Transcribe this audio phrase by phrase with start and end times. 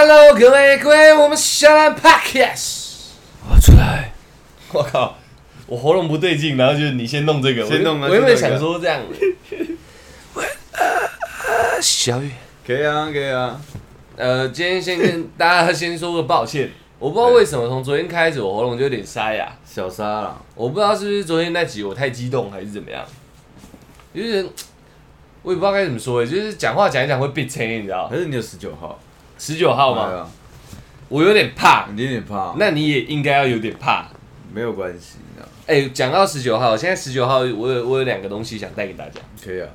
[0.00, 3.06] Hello，各位各位，我们下兰 Podcast，
[3.50, 4.12] 我出来，
[4.72, 5.18] 我靠，
[5.66, 8.60] 我喉咙不对劲，然后就是你先弄这个，先弄啊我原本先弄一个。
[8.60, 9.02] 想说这样，
[10.76, 12.30] 呃，小雨，
[12.64, 13.60] 可以啊，可以啊。
[14.14, 16.70] 呃，今天先跟大家先说个抱歉，
[17.00, 23.04] 我不知道为什么从昨天开始我喉咙就有点沙哑，小沙啦，我不知道是不是昨天那集我太激动还是怎么样，
[24.14, 24.48] 就是
[25.42, 28.16] 我也不知道该怎么说，就是讲话讲一讲会变声，你知道可？
[28.16, 28.96] 是你有十九号？
[29.38, 30.02] 十九号吗？
[30.02, 30.30] 啊，
[31.08, 34.08] 我有点怕，你有点怕，那你也应该要有点怕。
[34.52, 39.20] 没有关系，你知道哎、讲到十九号，现在十九号，我有我有两个东西想带给大家。
[39.44, 39.68] 可以啊。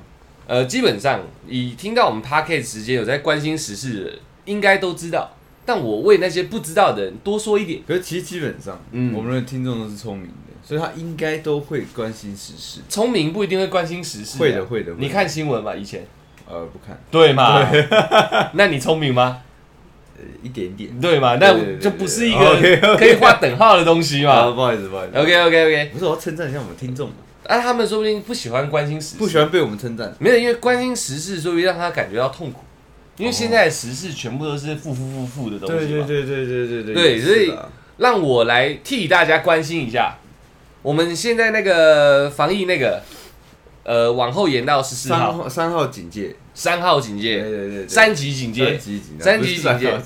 [0.46, 5.30] 呃，基本上以听到我们 p a r k a s 时间有在关心时事的人，应该都知道。
[5.64, 7.80] 但我为那些不知道的人多说一点。
[7.88, 12.80] 可是其实基本上，嗯我们的听众都是聪明的，所以他应该都会关心时事。
[12.88, 16.06] 聪明不一定会关心时事、啊会的会的会的你看新闻嘛，以前
[16.46, 17.66] 呃，不看，对嘛？
[18.52, 19.40] 那你聪明吗？
[20.42, 21.36] 一点点，对嘛？
[21.40, 24.50] 那就不是一个可以画等号的东西嘛。
[24.52, 25.18] 不好意思，不好意思。
[25.18, 27.14] OK OK OK，不是我要称赞一下我们听众嘛？
[27.44, 30.14] 哎，他们说不定不喜欢关心时事，不喜欢被我们称赞。
[30.18, 32.60] 没有，因为关心时事，所以让他感觉到痛苦。
[33.16, 35.86] 因为现在时事全部都是负负负负的东西。
[35.86, 36.94] 对对对对对对对。
[36.94, 37.52] 对，所以
[37.98, 40.16] 让我来替大家关心一下，
[40.82, 43.02] 我们现在那个防疫那个。
[43.84, 48.78] 呃，往后延到十四号，三号警戒，三号警戒，对对对，三级警戒。
[49.18, 49.98] 三，级警戒，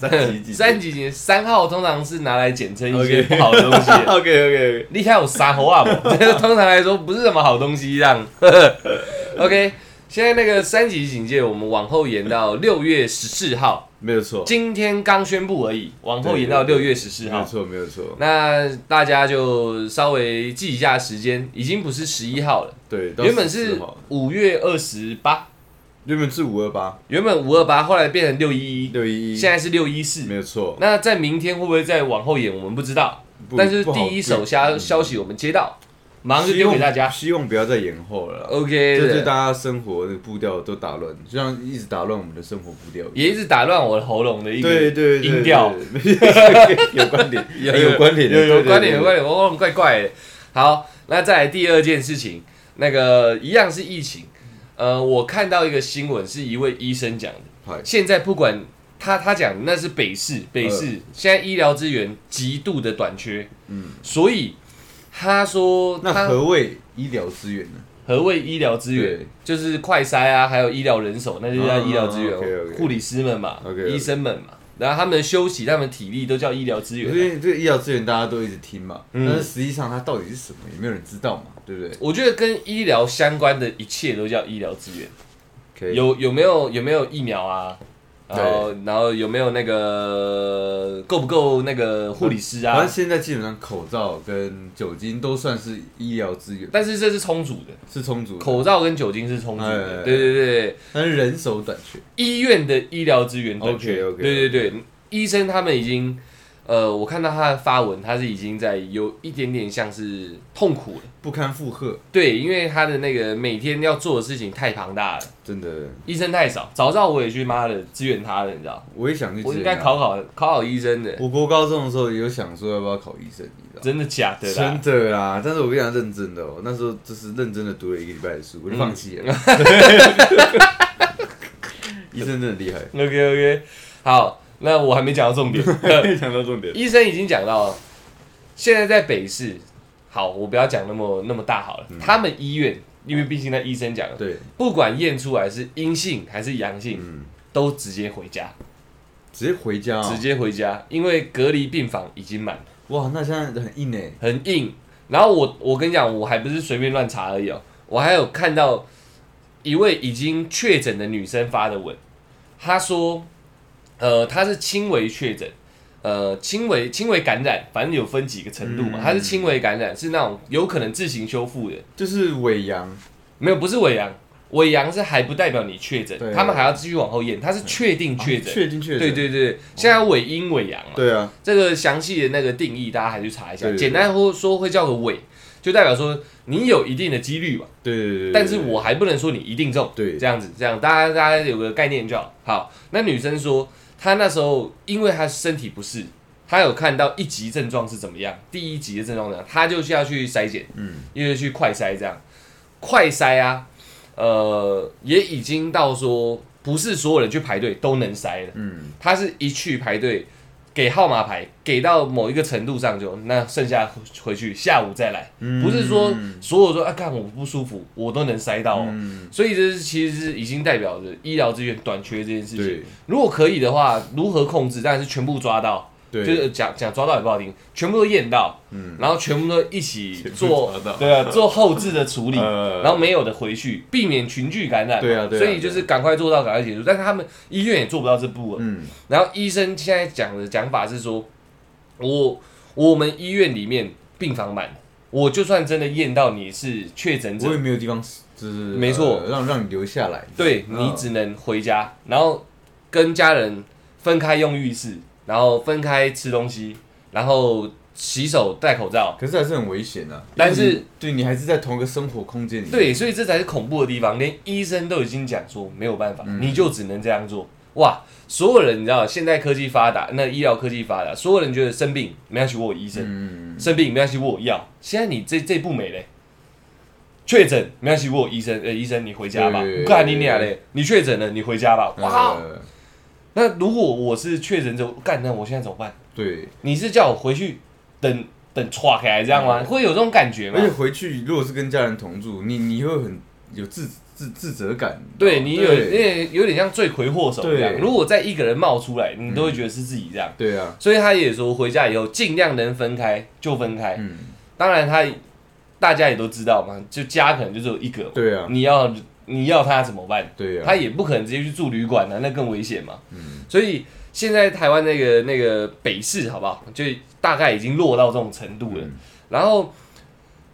[0.53, 3.91] 三级警戒，三号通常是拿来简称一些不好的东西。
[4.07, 6.11] OK OK，你看我杀猴啊不？
[6.39, 8.27] 通常来说不是什么好东西，这样。
[9.39, 9.73] OK，
[10.09, 17.37] 现在那个三级警戒，我们往后延到六月十四号，没有错，今天刚宣布而已，往后延到六月十四号。
[17.37, 23.97] 没有错没有错，那大家就稍微记一下时间，已经不是十一号了，对，到原本是14号。
[24.09, 25.47] 五月二十八，
[26.07, 26.99] 原本是五二八。
[27.09, 30.23] 原本五二八，后来变成六一一，六一一，现在是六一四。
[30.23, 30.37] 没。
[30.37, 33.23] 有错，那在明天会不会再往后延，我们不知道。
[33.49, 34.81] 不但是不好第一手消嗯。
[34.81, 35.79] 消息我们接到，
[36.23, 37.09] 马上就丢给大家。
[37.09, 38.45] 希望不要再延后了。
[38.51, 43.13] OK 这对，大家生活的步调都打乱，就像一直打乱我们的生活步调一样。
[43.15, 47.47] 也一直打乱我的喉咙的一个对对对，音调，对对 有关联，
[47.83, 49.15] 有关联的，有有对关联有关。
[49.15, 50.11] 对对联，我喉咙怪怪的。
[50.53, 52.43] 好，那再来第二件事情，
[52.77, 54.25] 那个一样是疫情。
[54.77, 57.81] 呃，我看到一个新闻，是一位医生讲的。
[57.85, 58.65] 现在不管
[58.99, 64.55] 他他讲那是北市，北市、现在医疗资源极度的短缺，嗯，所以
[65.19, 67.81] 他说那何谓医疗资源呢？
[68.07, 69.27] 何谓医疗资源？
[69.43, 72.39] 就是快筛啊，还有医疗人手，那就叫医疗资源
[72.77, 73.59] 护理师们嘛
[73.89, 77.15] 医生们嘛，然后他们的休息、他们的体力都叫医疗资源啊。
[77.15, 81.91] 为这个医疗资源大家都一直听嘛，嗯但是实际上它到底是什么，也没有人知道嘛，对不对？
[81.99, 85.09] 我觉得跟医疗相关的一切都叫医疗资源。
[85.95, 87.79] 有有没有有没有疫苗啊？
[88.29, 92.95] 然后然后有没有那个够不够那个护理师啊反正？
[92.95, 98.45] 现在基本上口罩跟酒精都算是医疗资源，但是这是充足的，是充足的。
[98.45, 100.01] 口罩跟酒精是充足的。
[100.01, 101.99] 哎对对对，但是人手短缺。
[102.17, 104.03] 医院的医疗资源短缺。
[104.05, 106.19] OK，OK，OK 对对对，医生他们已经，
[106.69, 111.01] 呃，我看到他的发文，他是已经在有一点点像是痛苦了。
[111.23, 115.69] 不堪负荷，对，因为他的那个每天要做的事情太庞大了，真的，
[116.05, 116.71] 医生太少。
[116.75, 118.87] 早知道我也去妈的支援他了，你知道？
[118.95, 119.43] 我也想去。
[119.43, 119.97] 我应该考。
[119.97, 123.81] 考考考医生的，我国高中的时候也有想说要不要考医生，你知道？
[123.81, 124.83] 真的假的啦真？
[124.83, 129.35] 的啦，但是我跟你讲认真的哦，那时候就是认真的读了一个礼拜的书，我就放弃了。
[132.13, 133.63] 医生真的厉害， OK OK，
[134.03, 135.65] 好，那我还没讲到重点。
[136.03, 136.73] 没讲到重点。
[136.77, 137.77] 医生已经讲到了，
[138.57, 139.57] 现在在北市，
[140.11, 141.87] 好，我不要讲那么那么大好了。
[142.01, 148.53] 他们医院，因为毕竟那医生讲了，对，不管验出来是阴性还是阳性，嗯，都直接回家，
[149.33, 150.11] 直接回家哦。
[150.11, 154.11] 直接回家，因为隔离病房已经满了，哇，那现在很硬哎。
[154.21, 154.75] 很硬。
[155.09, 158.85] 然后我我跟你讲，我还不是随便乱查而已哦，我还有看到
[159.63, 161.97] 一位已经确诊的女生发的文，
[162.59, 163.25] 她说，
[163.99, 165.49] 呃，它是轻微确诊，
[166.03, 169.01] 呃，轻微轻微感染，反正有分几个程度嘛，嗯。
[169.03, 172.89] 她是轻微感染，是那种有可能自行修复的，就是尾阳，
[173.39, 174.15] 没有，不是伪阳，
[174.51, 179.01] 伪阳是还不代表你确诊对，他们还要继续往后验，他是确定确诊，确定确诊。
[179.01, 183.79] 对对对，现在伪阴伪阳嘛，对啊，这个详细的那个定义大家还去查一下，对对对。
[183.79, 185.21] 简单说说会叫个伪，
[185.61, 188.33] 就代表说你有一定的几率嘛，对对对对。
[188.33, 190.17] 但是我还不能说你一定中，对。
[190.17, 192.33] 这样子，这样大家大家有个概念就好。
[192.45, 196.07] 好，那女生说她那时候因为他身体不适，
[196.47, 202.19] 他有看到一级症状是怎么样，第一级的症状怎么样，他就需要去筛检，嗯，因为去快筛这样，
[202.79, 203.67] 快筛啊，
[204.15, 210.27] 呃，也已经到说不是所有人去排队都能筛了，嗯，他是一去排队，
[210.79, 213.91] 给号码牌，给到某一个程度上就，那剩下
[214.23, 218.87] 回去下午再来，嗯不是说所有说啊，看我不舒服，我都能塞到、哦。
[218.89, 222.85] 嗯，所以这是其实是已经代表着医疗资源短缺这件事情。
[223.07, 224.81] 如果可以的话，如何控制？
[224.81, 235.01] 当然是全部抓到，对，就是讲讲抓到也不好听，全部都验到，嗯然后全部都一起做， 对啊，做后置的处理，呃然后没有的回去，避免群聚感染。
[235.01, 236.83] 对啊对啊所以就是赶快做到，赶快结束。
[236.85, 238.59] 但是他们医院也做不到这步了。
[238.63, 241.25] 嗯，然后医生现在讲的讲法是说，
[241.99, 242.41] 我
[242.75, 244.71] 我们医院里面病房满，
[245.11, 248.03] 我就算真的验到你是确诊者我也，没有地方，
[248.37, 252.47] 就是没错呃让让你留下来，对嗯你只能回家，然后
[252.91, 253.65] 跟家人
[253.99, 254.97] 分开用浴室，
[255.29, 256.75] 然后分开吃东西，
[257.13, 259.15] 然后洗手戴口罩。
[259.21, 260.25] 可是还是很危险啊。
[260.35, 262.71] 但是对你还是在同一个生活空间里面。
[262.73, 267.47] 对，所以这才是恐怖的地方，连医生都已经讲说没有办法，嗯你就只能这样做。
[267.75, 273.05] 哇，所有人你知道，现在科技发达，那医疗科技发达，所有人觉得生病没关系，我有医生。
[273.07, 274.67] 嗯，生病没关系，我有药。
[274.81, 276.07] 现在你这这步没嘞，
[277.27, 278.61] 确诊没关系，我有医生。
[278.65, 279.63] 呃，医生你回家吧。
[279.63, 281.95] 对我干你俩嘞，你确诊了，你回家吧。
[281.99, 282.61] 哇，呃
[283.35, 285.93] 那如果我是确诊者，干那我现在怎么办？
[286.15, 287.59] 对，你是叫我回去
[288.01, 289.61] 等等歘开来这样吗？
[289.61, 290.73] 嗯会有这种感觉吗而且？
[290.73, 293.21] 回去如果是跟家人同住，你你会很
[293.55, 295.01] 有自自自责感。
[295.17, 297.73] 对你有对点有点像罪魁祸首这样。
[297.73, 300.33] 对如果再一个人冒出来，你都会觉得是自己这样。
[300.37, 303.95] 对啊，所以他也说，回家以后尽量能分开就分开。
[303.99, 304.19] 嗯，
[304.57, 305.07] 当然他
[305.79, 308.93] 大家也都知道嘛，就家可能就只有一个，对啊，你要
[309.29, 310.27] 你要他怎么办？
[310.37, 312.95] 对啊，他也不可能直接去住旅馆啊，那更危险嘛。
[313.13, 316.65] 嗯所以现在台湾那个那个北市好不好？
[316.75, 316.85] 就
[317.21, 318.83] 大概已经落到这种程度了。
[318.83, 318.93] 嗯
[319.29, 319.73] 然后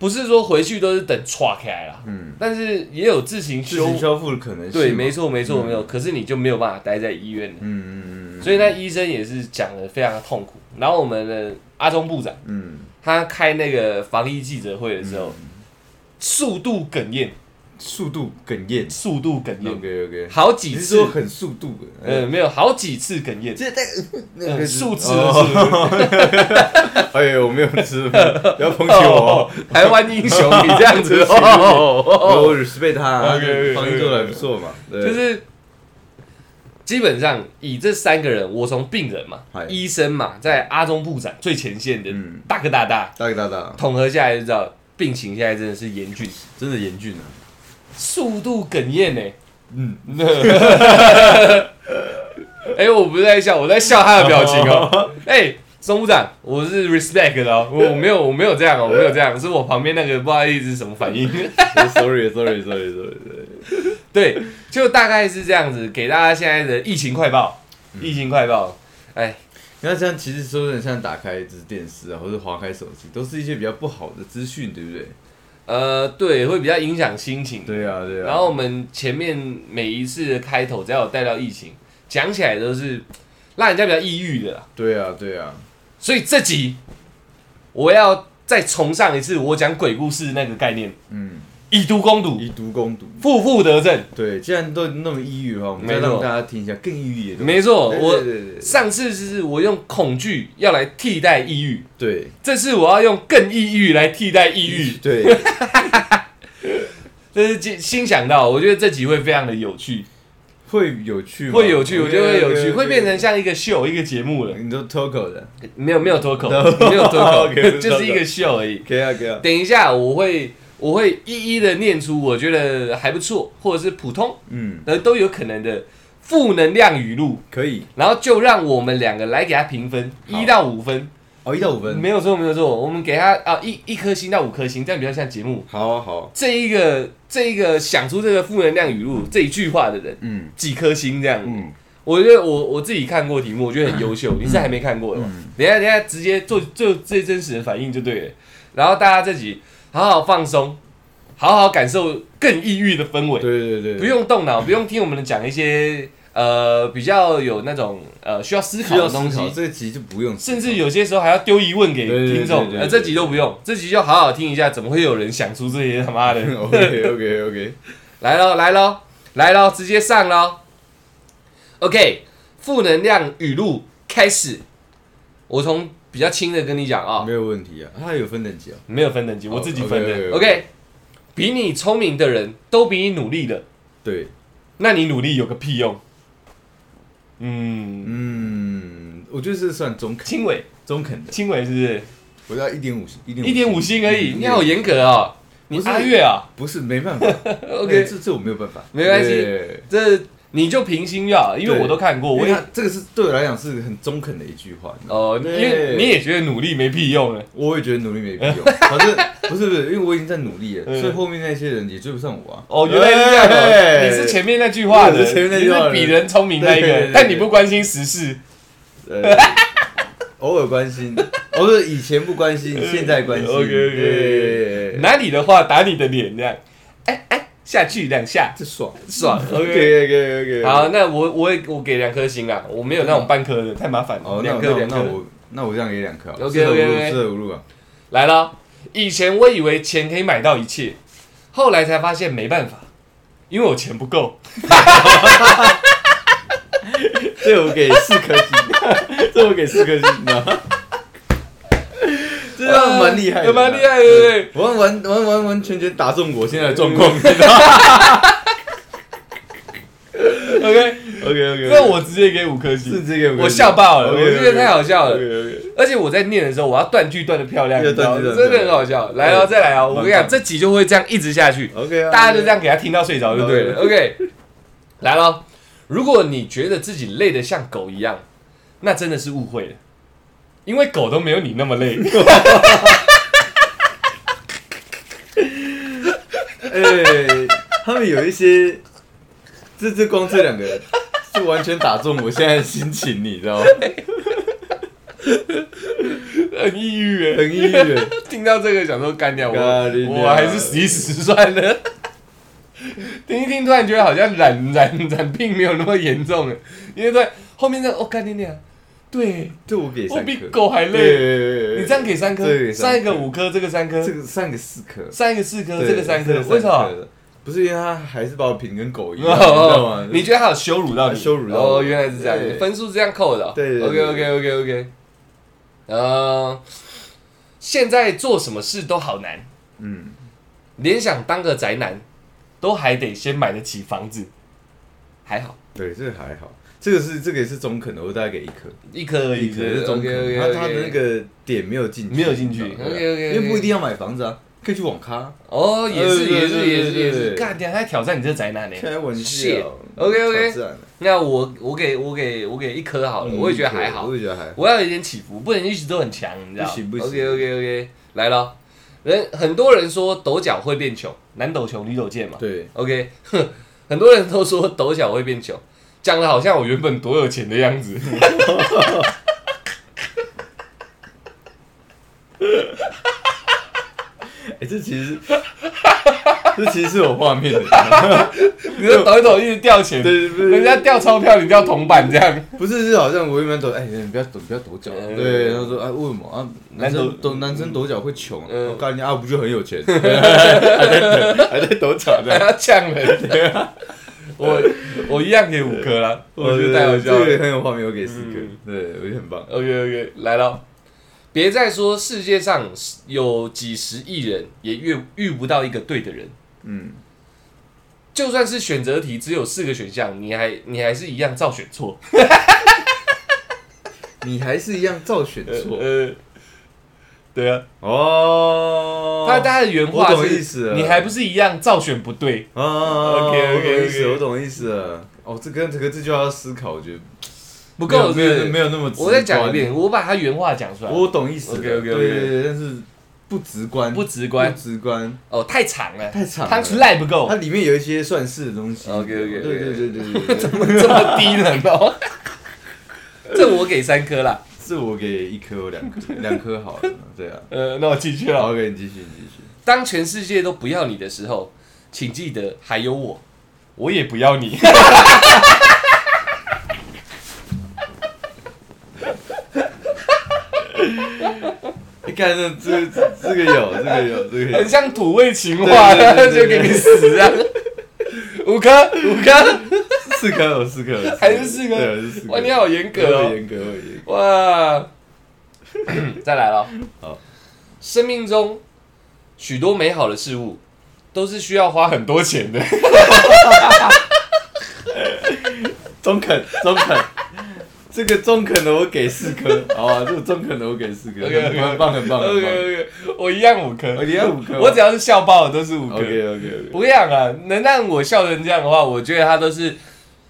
[0.01, 3.99] 不是说回去都是等歘开来啦，嗯，但是也有自行修自行。
[3.99, 4.87] 修复的可能性嘛。
[4.87, 5.85] 对，没错没错嗯没错。
[5.85, 7.57] 可是你就没有办法待在医院了。
[7.61, 8.03] 嗯嗯
[8.39, 10.55] 嗯，所以那医生也是讲的非常的痛苦。
[10.77, 15.33] 然后我们的阿中部长嗯，他开那个防疫记者会的时候，
[16.19, 17.31] 速度哽咽，
[17.87, 18.89] 速度哽咽。
[18.89, 21.87] 速度哽咽，OK OK，好几次很速度的？
[22.03, 23.83] 呃，没有好几次哽咽，这在
[24.37, 25.47] 那个呃数次哦
[25.93, 26.55] 的次。
[27.13, 29.51] 哎呦，我没有吃，不要抨击我哦。
[29.71, 32.03] 台湾英雄，你这样子 哦，
[32.47, 34.71] 我 respect 他，OK，OK，OK，防御做的还不错嘛。
[34.91, 35.43] 对就是
[36.87, 46.27] 基本上以这三个人，我从病人嘛嗨、医生嘛，在阿中部长最前线的嗯大哥大大大哥大大，统合下来就知道，病情现在真的是严峻，
[46.59, 47.44] 真的严峻啊。
[47.97, 49.21] 速度哽咽呢。
[49.77, 49.97] 嗯，
[52.77, 55.11] 哎、我不是在笑，我在笑他的表情哦。
[55.27, 61.29] 哎、钟部长，我是 respect 的哦，我我没有我没有这样哦，我没有这样，是我旁边那个不知道意思是什么反应。
[61.93, 63.17] sorry sorry sorry sorry，
[64.13, 67.61] 对，就大概是这样子，给大家现在的疫情快报，
[67.95, 68.77] 嗯疫情快报。
[69.15, 69.35] 哎，
[69.83, 75.09] 那这样其实说真的，像打开就是电视啊，或者划开手机，都是一些比较不好的资讯，对不对？
[75.67, 77.65] 呃，对，会比较影响心情。
[77.65, 78.27] 对啊，对啊。
[78.27, 79.37] 然后我们前面
[79.71, 81.73] 每一次的开头，只要有带到疫情，
[82.09, 83.03] 讲起来都是
[83.57, 84.67] 让人家比较抑郁的啦。
[84.77, 85.55] 对啊，对啊，
[85.99, 86.77] 所以这集
[87.73, 91.41] 我要再重上一次我讲鬼故事那个概念，嗯，
[91.71, 93.07] 以毒攻毒，以毒攻毒。
[93.21, 94.01] 负负得正。
[94.15, 97.45] 对，既然都那么抑郁的话，我们再没让大家听一下更抑郁的。
[97.45, 98.23] 没错，我
[98.61, 104.93] 上次是我用恐惧要来替代抑郁，对这次我要用更抑郁来替代抑郁。
[105.03, 105.25] 对，
[107.35, 110.05] 这是新新想到，我觉得这集会非常的有趣，
[110.69, 114.57] 会有趣吗，会有趣，我觉得会有趣会变成像一个秀、一个节目了。
[114.57, 116.49] 你都脱口的，没有没有脱口，
[116.89, 117.49] 没有脱口
[117.81, 118.83] 就是一个秀而已。
[118.87, 119.41] 可以啊，可以啊。
[119.43, 120.53] 等一下我会
[120.85, 125.83] 我会一一的念出我觉得还不错，或者是普通嗯，呃都有可能的
[126.21, 127.85] 负能量语录，可以。
[127.97, 131.09] 然后就让我们两个来给他评分，一到五分。
[131.43, 131.97] 哦，一到五分。
[131.97, 135.65] 没有错，没有错，我们给他啊一一颗星到五颗星，这样比较像节目。
[135.67, 136.29] 好啊，好啊。
[136.35, 141.41] 这一个这一个想出这个负能量语录这一句话的人，嗯几颗星这样？
[141.47, 141.73] 嗯
[142.05, 144.35] 我觉得我我自己看过题目，我觉得很优秀。
[144.39, 145.27] 你是还没看过的吗？
[145.35, 148.31] 嗯等一下等一下直接做做最真实的反应就对了。
[148.75, 149.63] 然后大家自己
[149.95, 150.77] 好好放松，
[151.37, 159.53] 好好感受更抑郁的氛围，对对对，不用动脑，不用听我们讲一些呃比较有那种呃需要思考的东西，。
[159.55, 166.41] 这集就不用，甚至有些时候还要丢疑问给听众，呃，这集都不用，这集就好好听一下，怎么会有人想出这些他妈的？
[166.59, 167.75] OK OK OK，
[168.19, 168.97] 来喽，来喽，
[169.35, 170.57] 来喽，直接上喽。
[171.79, 172.25] OK，
[172.59, 174.59] 负能量语录开始。
[175.47, 178.79] 我从比较轻的跟你讲啊、没有问题啊，它有分等级啊。
[178.87, 180.31] 没有分等级，哦我自己分的。
[180.31, 180.67] OK，
[181.35, 183.65] 比你聪明的人都比你努力的，
[184.05, 184.29] 对，
[184.79, 185.99] 那你努力有个屁用？
[187.41, 192.03] 嗯，嗯，我觉得这算中肯，轻微，中肯的，轻微是不是？
[192.47, 195.35] 我要一点五星，一点一点五星而已，嗯你好严格哦。
[195.67, 196.45] 你是阿月啊。
[196.55, 197.27] 不是没办法，
[197.81, 199.31] OK，这这我没有办法，没关系。
[199.31, 199.83] 对。
[199.89, 200.17] 这
[200.57, 204.95] 你就平心就好，因为我都看过，我这个是对我来讲是很中肯的一句话。
[205.09, 205.53] 哦，因对。
[205.53, 207.45] 为你也觉得努力没屁用了。
[207.55, 209.17] 我也觉得努力没屁用， 反正
[209.49, 212.63] 不是不是，因为我已经在努力了，嗯所以后面那些人也追不上我啊。
[212.69, 218.37] 哦，原来是这样哦，你是前面那句话的，我是前面那句话你是比人聪明那一个但你不关心时事。
[219.11, 219.37] 呃，
[220.39, 221.17] 偶尔关心，
[221.59, 223.49] 偶尔以前不关心， 现在关心。
[223.49, 223.97] OK，OK，OK。
[223.97, 226.55] 对拿你的话打你的脸，这样，
[227.07, 229.39] 哎哎，下去两下，这爽爽。
[229.53, 230.65] OK OK，OK OK。
[230.65, 234.25] 好，那我我也我给两颗星啊，我没有那种半颗的，太麻烦了。
[234.25, 234.97] 哦，那两我颗两颗。
[234.97, 236.31] 那我那我这样给两颗。
[236.33, 237.63] OK，四舍五入 OK，OK 四舍五入啊。
[238.11, 238.53] 来了，
[238.93, 240.95] 以前我以为钱可以买到一切，
[241.53, 242.79] 后来才发现没办法，
[243.49, 244.39] 因为我钱不够。
[247.43, 248.47] 这我给四颗星，
[249.35, 250.61] 这我给四颗星，你知道吗？
[252.57, 254.43] 这样蛮厉害的，呃蛮厉害的，对。
[254.45, 254.63] 不对？
[254.63, 258.21] 完完完完完全全打中我现在的状况， 你知道吗
[260.65, 263.05] OK，？OK OK，那我直接给五颗星。
[263.39, 265.19] 我笑爆了，我觉得太好笑了。
[265.77, 269.11] 而且我在念的时候，我要断句断的漂亮，真的很好笑。
[269.15, 269.93] 来哦，再来哦！
[269.95, 273.75] 我跟你讲，这集就会这样一直下去，OK 啊，大家就这样给他听到睡着就对了。
[273.81, 274.17] OK OK，
[275.01, 275.45] 来了，
[275.89, 278.21] 如果你觉得自己累得像狗一样，
[278.81, 279.73] 那真的是误会了，
[280.65, 281.99] 因为狗都没有你那么累。
[286.73, 286.81] 哎，
[287.85, 288.81] 他们有一些，
[289.79, 290.81] 这这光这两个
[291.35, 293.67] 是完全打中我现在的心情，你知道吗？
[296.63, 299.57] 很抑郁耶，很抑郁， 听到这个想说干掉我，
[300.09, 301.77] 我还是死一死算了。
[303.27, 306.57] 听一听，突然觉得好像染染染病没有那么严重了，
[306.95, 308.55] 因为在后面那个哦干你娘，
[309.19, 309.53] 对。
[309.67, 310.93] 这我给我比颗，狗还累。
[310.93, 312.45] 对你这样给三颗？
[312.45, 317.09] 这个，给三上一个五颗，这个三颗，这个上一个四颗，上一个四颗，对这个三颗，为什么？
[317.45, 321.19] 不是因为他还是把我评跟狗一样，你知道哦吗？，你觉得他有羞辱到你？
[321.19, 321.77] 羞辱到我。
[321.77, 322.59] 哦，原来是这样，对。
[322.59, 323.45] 分数是这样扣的。
[323.45, 323.53] 哦。
[323.55, 323.89] 对对对。
[323.89, 324.87] OK OK OK OK。
[325.87, 326.59] 呃，
[327.61, 329.45] 现在做什么事都好难，
[329.79, 330.07] 嗯，
[330.77, 332.01] 连想当个宅男，
[332.61, 334.27] 都还得先买得起房子。
[335.23, 336.51] 还好，对，这个还好，
[336.85, 340.55] 这个是这个也是中肯的，我大概给一颗，一颗而已，一颗是中 OK 肯，OK 他 OK。
[340.55, 348.77] 他的那个点没有进去，没有进去你知道吗 OK，OK，OK 因为不一定要买房子啊，可以去网咖，哦，也是也是也是也是，干，你还挑战你这宅男呢？
[348.79, 349.49] 开玩笑。
[349.97, 350.55] 然。
[350.55, 354.07] 的那我我给我给我给一颗好了，嗯我也觉得还好。
[354.07, 354.15] 我。
[354.15, 356.69] 也觉得还好，我要有一点起伏，不能一直都很强，你知道？
[356.69, 357.07] 不行不行。
[357.07, 358.55] OK OK OK，来了。
[359.05, 362.37] 人很多人说抖脚会变穷，男抖穷，女抖贱嘛。
[362.39, 363.49] 对，OK，哼，
[363.89, 365.59] 很多人都说抖脚会变穷，
[366.05, 367.99] 讲的好像我原本多有钱的样子。
[374.61, 375.17] 哎， 这其实
[376.59, 377.61] 这其实是有画面的，
[378.77, 382.39] 你说抖一抖一直掉钱，对对对人家掉钞票，你掉铜板这样。
[382.59, 385.17] 不是是好像我原本抖，哎，你不要抖，不要抖脚啊，嗯。
[385.17, 386.29] 对，他说啊，为什么？
[386.31, 386.47] 啊？
[386.77, 388.69] 男生抖男生抖脚会穷啊，嗯。
[388.69, 393.19] 我告诉你啊，不就很有钱， 还在抖还在抖脚还的，要呛人。
[394.37, 394.63] 我
[395.09, 397.37] 我一样给五颗啦，我觉得太好笑了这。
[397.37, 399.41] 个很有画面，我给四颗嗯，对我觉得很棒。
[399.51, 400.65] OK OK，来了，
[401.33, 402.71] 别再说世界上
[403.07, 406.29] 有几十亿人也遇遇不到一个对的人，
[406.65, 406.93] 嗯，
[408.13, 411.99] 就算是选择题只有四个选项，你还你还是一样照选错。
[414.27, 416.11] 你还是一样照选错呃，
[417.35, 419.27] 对啊，哦。
[419.29, 422.47] 他他的原话我懂意是思，了你还不是一样照选不对。
[422.55, 425.09] 啊 OK，OK，OK 我懂意思，我懂意思了。
[425.25, 426.99] 哦，这跟这个这就要思考，我觉得
[427.79, 429.07] 不够没有没有那么直观。
[429.07, 431.59] 我再讲一遍，我把他原话讲出来，我懂意思了。
[431.59, 432.77] OK，OK，OK 对对对，但是
[433.27, 436.51] 不直观，不直观不直观，哦，太长了，太长了。
[436.51, 438.91] 汤匙赖不够它，里面有一些算式的东西。
[438.91, 440.49] OK，OK，OK 对对对对对对， 这
[440.89, 441.93] 么低能哦。
[443.35, 446.91] 这我给三颗啦，是我给一颗，我两颗，两颗好了。
[447.15, 448.41] 对啊， 呃，那我继续了。
[448.41, 449.43] 好，给你继续，你继续。
[449.65, 451.53] 当全世界都不要你的时候，
[451.93, 453.21] 请记得还有我，
[453.75, 454.59] 我也不要你。
[462.07, 464.69] 你看这这这这个有，这个有，这个有很。
[464.69, 467.31] 像土味情话，就给你死啊。
[468.47, 469.61] 五颗，五颗，
[470.25, 471.75] 四颗有四颗有，还是四颗。
[472.29, 473.31] 哇，你好严格哦。
[473.31, 474.13] 严格，我严格。
[474.13, 474.87] 哇，
[476.25, 476.67] 再来了。
[477.03, 477.19] 好，
[477.79, 478.59] 生命中
[479.37, 480.59] 许多美好的事物
[481.13, 482.59] 都是需要花很多钱的。
[486.01, 486.99] 中肯中肯，
[487.91, 492.23] 这个中肯的我给四颗，好吧，这个中肯的我给四颗很棒很棒
[493.19, 495.97] 我一样五颗，我一样五颗我只要是笑爆的都是五颗。
[495.97, 496.41] ，OK OK
[496.73, 499.75] 跟你讲啊，能让我笑成这样的话，我觉得他都是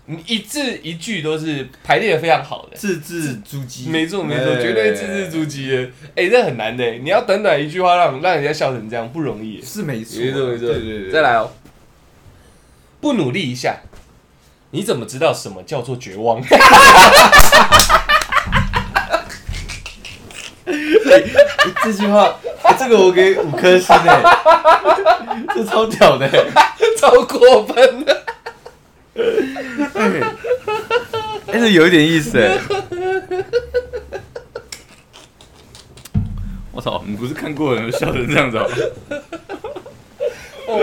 [0.06, 2.76] 你一字一句都是排列的非常好的。
[2.76, 5.90] 字字珠玑，没错没错，哎绝对字字珠玑的。
[6.14, 9.62] 哎、这很难的，你要短短一句话让让人家笑成这样不容易。
[9.62, 11.50] 是没错，没错没错，对对对，再来哦，
[13.00, 13.76] 不努力一下，
[14.73, 16.42] 你怎么知道什么叫做绝望？
[21.82, 24.23] 这句话，哎这个我给五颗星哎，
[25.54, 26.50] 这超屌的欸，
[27.00, 28.24] 超过分的。
[31.47, 32.59] 哎，这有一点意思哎。
[36.73, 37.02] 我操！
[37.06, 38.59] 你不是看过人笑成这样子
[40.66, 40.80] 哦？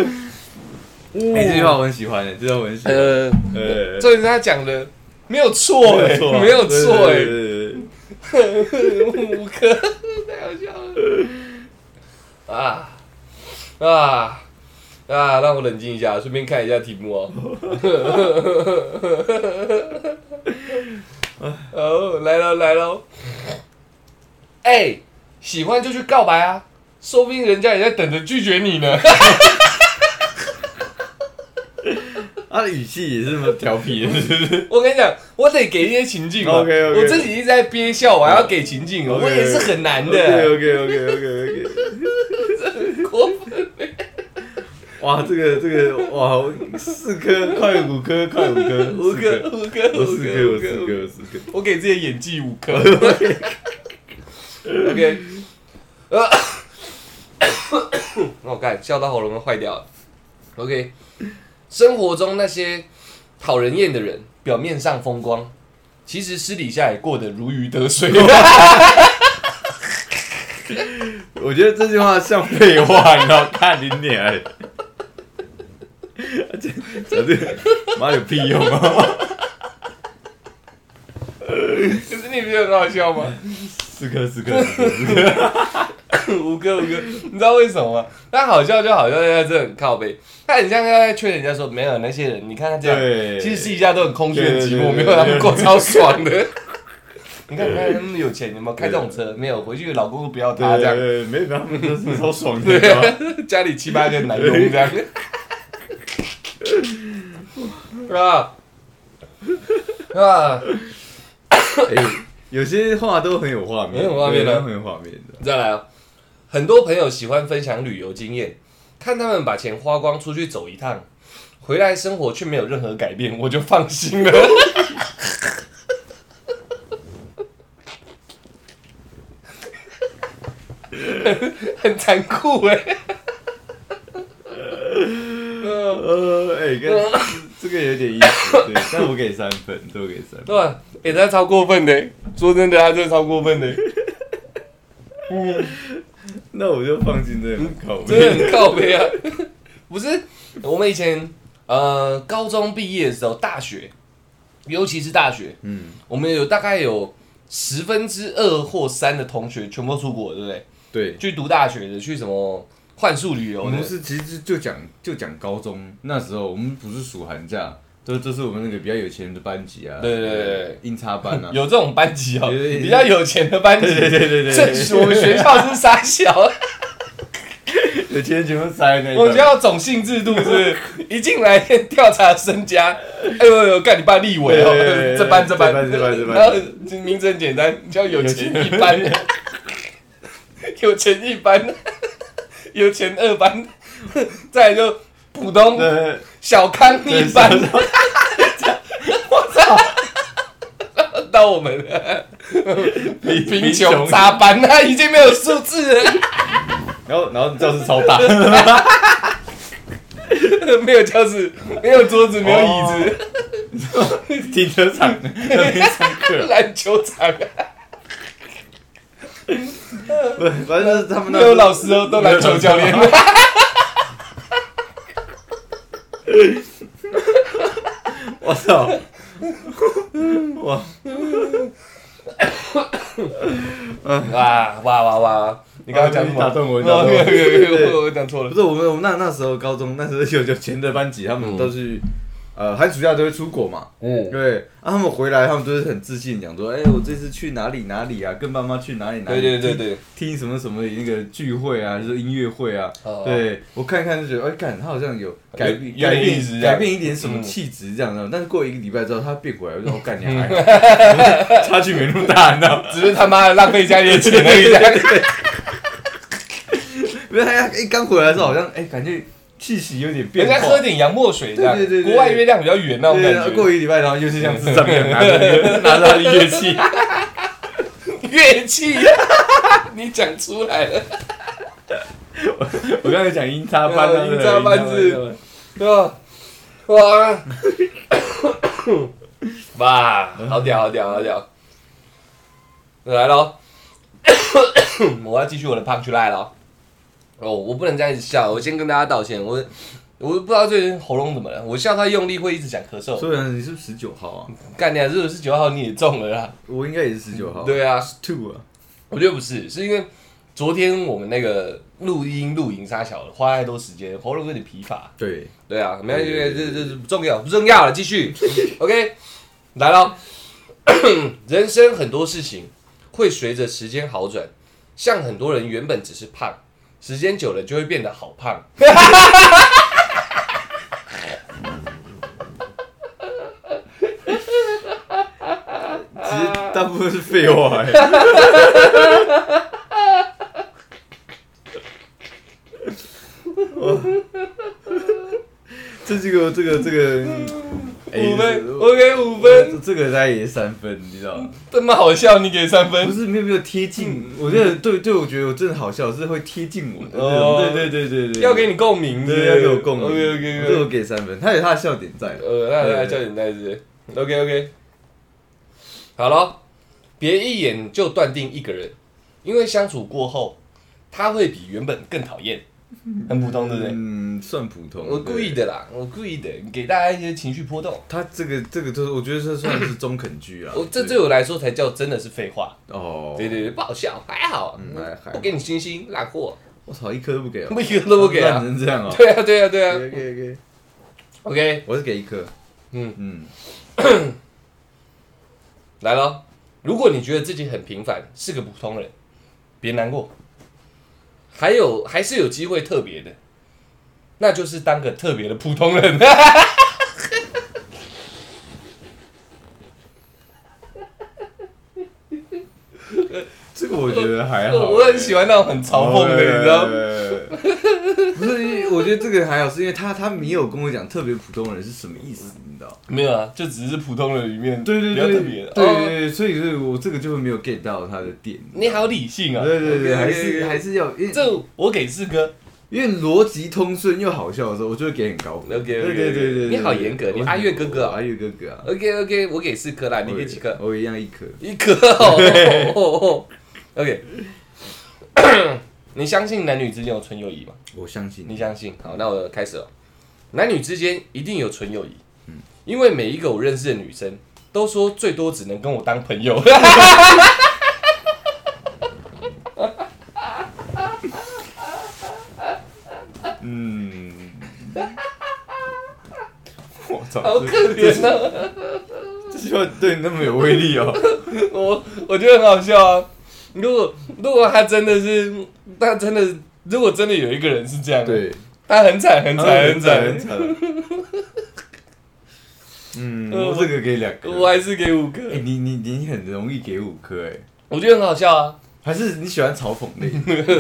[1.14, 2.96] 哎，这句话我很喜欢的，这句话我很喜欢。
[2.96, 4.88] 呃，呃，这是他讲的
[5.28, 7.26] 没有错哎，没有错哎，
[9.38, 10.96] 五颗，太好笑了。
[12.48, 12.90] 啊
[13.80, 14.41] 啊
[15.12, 15.42] 啊！
[15.42, 17.32] 让我冷静一下，顺便看一下题目哦。
[21.74, 23.04] 哦，来喽来喽！
[24.64, 24.96] 哎、
[25.42, 26.64] 喜欢就去告白啊，
[27.02, 28.98] 说不定人家也在等着拒绝你呢。
[32.54, 34.68] 他的语气也是那么调皮的，是不是？
[34.70, 36.60] 我跟你讲，我得给一些情境嘛。
[36.60, 40.12] OK，OK 我自己一直在憋笑，我还要给情境，我也是很难的。
[40.12, 41.64] OK OK OK OK。
[43.10, 43.72] 过分
[45.02, 46.44] 哇，这个这个哇，
[46.78, 51.40] 四颗快五颗，快五颗，五个，四五颗，我四颗，我五四颗，我四颗。
[51.54, 52.74] 我给自己的演技五颗。
[54.92, 55.18] OK，
[56.10, 56.30] 呃，
[58.44, 59.86] 我看笑到喉咙都坏掉了。
[60.58, 60.92] OK，
[61.68, 62.84] 生活中那些
[63.40, 65.52] 讨人厌的人，表面上风光，
[66.06, 68.12] 其实私底下也过得如鱼得水。
[71.44, 73.46] 我觉得这句话像废话，你知道？
[73.46, 74.71] 看你脸，这
[76.60, 77.36] 讲这
[78.00, 78.80] 妈有屁用啊！
[81.48, 83.26] 可是你不觉得很好笑吗？
[83.80, 85.32] 四颗，四颗，四颗，四颗。
[86.34, 88.06] 五哥五哥，你知道为什么吗？
[88.32, 93.00] 他好笑就好笑，在这很靠背，他很像在劝人家说，没有那些人，你看他这样，
[93.40, 96.46] 其实私底下都很空虚、很寂寞，没有他们过超爽的。
[97.48, 99.34] 你看，你看他们有钱，有没有开这种车？
[99.38, 100.96] 没有，回去老公都不要他这样，
[101.30, 102.80] 没有，他们都是超爽的，
[103.48, 104.90] 家里七八个男佣这样，
[108.08, 108.56] 是吧？
[110.16, 110.62] 啊，
[111.50, 112.04] 哎，
[112.50, 115.20] 有些话都很有画面，很有画面的很有画面的。
[115.44, 115.84] 再来啊！
[116.48, 118.58] 很多朋友喜欢分享旅游经验，
[119.00, 121.04] 看他们把钱花光出去走一趟，
[121.62, 124.32] 回来生活却没有任何改变，我就放心了。
[131.24, 132.98] 很很残酷哎、
[135.84, 136.92] 呃，哎，跟
[137.62, 140.46] 这个有点意思，对， 但我给三分，都给三分。
[140.46, 140.82] 对吧？
[141.04, 143.76] 哎、他超过分的、说真的，他真的超过分的、
[146.54, 149.04] 那我就放心，这很靠真的很靠背啊！
[149.90, 150.24] 不是，
[150.62, 151.30] 我们以前
[151.66, 153.90] 呃高中毕业的时候，大学，
[154.68, 157.14] 尤其是大学，嗯，我们有大概有
[157.50, 160.66] 十分之二或三的同学全部出国，对不对？
[160.92, 161.18] 对。
[161.18, 162.68] 去读大学的，去什么
[163.02, 163.66] 幻术旅游的。
[163.66, 170.80] 我们，是其实就讲就讲高中那时候，我们不是暑寒假，都都是我们那个比较有钱的班级啊，对对对对。
[170.84, 173.88] 英差班啊， 有这种班级哦，比较有钱的班级。
[173.88, 174.56] 对对对对对。
[174.56, 176.24] 对这我们学校是傻小，
[178.14, 179.48] 有钱全部塞那一我们学种。
[179.48, 180.78] 校种姓制度是不是
[181.10, 182.96] 一进来先调查身家，
[183.40, 185.16] 哎呦呦，干你爸立委哦。
[185.18, 185.74] 这班这班。
[185.74, 186.56] 这班这班然后
[187.04, 189.00] 名字很简单，叫有钱一班，
[190.82, 191.74] 有钱一班，
[192.74, 193.66] 有钱二班，
[194.52, 194.98] 再来就
[195.32, 197.50] 普通对，小康一班，
[199.30, 199.76] 我操！
[201.32, 202.26] 到我们了。
[203.22, 206.04] 贫贫穷杂班，那已经没有数字了，
[207.08, 208.20] 然后然后教室超大，
[210.84, 211.50] 没有教室，
[211.82, 212.66] 没有桌子，没有椅
[214.28, 215.16] 子，停车场
[216.50, 217.34] 篮球场，
[220.38, 222.94] 不，反正就是他们那有老师哦，都篮球教练。
[228.40, 228.90] 我操！
[230.64, 230.82] 哇，
[234.32, 235.60] 哇哇哇哇！
[235.86, 236.40] 你刚刚讲什么？
[236.40, 238.56] 打断我哦打断我没有没有没有我我讲错了不。
[238.56, 242.00] 是我们我们那那时候高中那时候有有全的班级，他们嗯都去
[242.54, 257.44] 呃寒暑假都会出国嘛，嗯，对，啊，他们回来，他们都是很自信讲说，哎、我这次去哪里哪里啊，跟爸妈去哪里哪里，对对对对，听，什么什么那个聚会啊，就是音乐会啊，哦对我看看就觉得，哎、干他好像有改变改点意思这样变改变一点什么嗯。
[257.44, 262.90] 气质这样的，但是过一个礼拜之后，他变回来，我就说，我干你还好， 差距没那么大，你知道吗？
[262.92, 264.64] 只是他妈的浪费家里的钱而已。
[264.66, 264.94] 这样
[267.32, 269.22] 因为他一刚回来的时候，好像哎、感觉
[269.62, 273.52] 气息有点变化，人家喝点洋墨水这样，对对对对国外月亮比较圆那种对，感觉。
[273.52, 275.38] 过一个礼拜，然后又是像智障一样拿着
[275.84, 276.76] 拿着他的乐器。
[278.32, 278.98] 乐器，
[279.94, 281.02] 你讲出来了，
[283.04, 285.16] 我刚才讲音叉班啊，音叉班是
[285.78, 286.16] 吧？
[286.88, 287.40] 哇，
[289.78, 291.48] 哇，好屌，好屌，好屌！
[293.04, 293.56] 来喽，
[295.24, 296.52] 我要继续我的 punch line 了。
[297.42, 299.62] 哦，我不能这样一直笑，我先跟大家道歉，我
[300.20, 303.18] 我不知道最近喉咙怎么了，我笑太用力会一直讲咳嗽。
[303.18, 305.08] 所以你是十九号啊，干你啊！
[305.08, 306.54] 如果是九号你也中了啦。
[306.68, 307.64] 我应该也是十九号。
[307.64, 308.62] 对啊，，two 啊，
[309.10, 310.06] 我觉得不是，是因为
[310.54, 315.12] 昨天我们那个录音录影沙小了，花太多时间，喉咙有点疲乏。
[315.18, 318.32] 对，对啊，没关系，这这不重要，不重要了，继续。
[318.78, 319.14] OK，
[319.74, 320.16] 来了。
[321.48, 322.70] 人生很多事情
[323.14, 324.46] 会随着时间好转，
[324.96, 326.54] 像很多人原本只是胖，
[327.02, 328.64] 时间久了就会变得好胖。
[336.24, 337.92] 其实大部分是废话欸。
[343.76, 343.98] 哇
[346.06, 347.26] 这这个这个这个，
[348.14, 351.50] 五分我给五分，这个大概也三分，你知道吗？
[351.72, 353.22] 这么好笑，你给三分不分。
[353.22, 360.86] 是没有没有贴近，我觉得对对，我觉得我真的好笑，是会贴近我的那哦种，对对对对对，要给你共鸣，对要给我共鸣 OK 这 OK 我。
[360.86, 362.38] 给三分，他有他的笑点在。
[362.42, 363.82] 呃，那那对叫点袋子。
[364.14, 364.70] OK OK。
[366.18, 366.58] 好了，
[367.18, 368.90] 别一眼就断定一个人，
[369.44, 370.58] 因为相处过后，
[371.10, 372.62] 他会比原本更讨厌。
[373.30, 373.92] 很普通，对不对？
[373.94, 375.06] 嗯，算普通。
[375.08, 378.00] 我故意的啦，我故意的，给大家一些情绪波动。
[378.08, 380.74] 他这个这个就是，我觉得这算是中肯剧啊。
[380.76, 382.78] 我这对对我来说才叫真的是废话。
[382.88, 388.60] 哦，对对对，不好笑，还好，嗯不给你星星，烂货，我操，一颗都不给啊，一颗都不给烂啊。
[388.60, 389.14] 成这样哦。
[389.18, 390.58] 对啊，对啊，对啊。
[391.44, 392.46] OK 我是给一颗。
[392.92, 393.46] 嗯，嗯，
[396.02, 396.44] 来了。
[396.84, 399.08] 如果你觉得自己很平凡，是个普通人，
[399.80, 400.30] 别难过，
[401.62, 403.34] 还有还是有机会特别的，
[404.40, 406.18] 那就是当个特别的普通人。
[413.76, 414.90] 这个我觉得还好。
[414.90, 416.88] 我很喜欢那种很嘲讽的，你知道？
[418.38, 423.02] 不是，我觉得这个还好，是因为他他没有跟我讲特别普通人是什么意思，你知道？
[423.08, 425.72] 没有啊，就只是普通人里面对对比较对，特别的。
[425.72, 428.58] 对哦对对，所以所以我这个就会没有 get 到他的点。
[428.74, 429.64] 你好理性啊！
[429.64, 432.54] 对对对，还是还是要，这我给四颗。
[432.90, 435.80] 因为逻辑通顺又好笑的时候，我就会给很高分。
[435.80, 440.78] OK，OK，OK 对对对对，你好严格你阿月哥哥啊阿月哥哥啊，OK OK，我给四颗啦，你给几颗？
[440.78, 441.46] 我一样一颗。
[441.62, 441.94] 一颗
[443.96, 444.24] OK，
[446.14, 447.74] 你相信男女之间有纯友谊吗？
[447.96, 448.96] 我相信你相信？
[449.02, 449.88] 好，那我开始了。
[450.52, 452.12] 男女之间一定有纯友谊，
[452.48, 454.38] 嗯因为每一个我认识的女生
[454.74, 456.62] 都说最多只能跟我当朋友。
[463.62, 464.34] 嗯，
[467.08, 468.70] 我操，好可怜啊！
[469.52, 471.14] 这句话对你那么有威力哦。
[471.72, 473.26] 我我觉得很好笑啊。
[473.74, 475.54] 如果如果他真的是，
[476.00, 476.42] 他真的
[476.84, 478.52] 如果真的有一个人是这样，，对，
[478.88, 480.58] 他很惨很惨很惨很，惨。
[483.18, 484.50] 嗯，呃我这个给两颗。
[484.50, 485.42] 我还是给五颗。
[485.52, 487.52] 哎，你你你很容易给五颗哎，
[487.90, 490.30] 我觉得很好笑啊，还是你喜欢嘲讽类？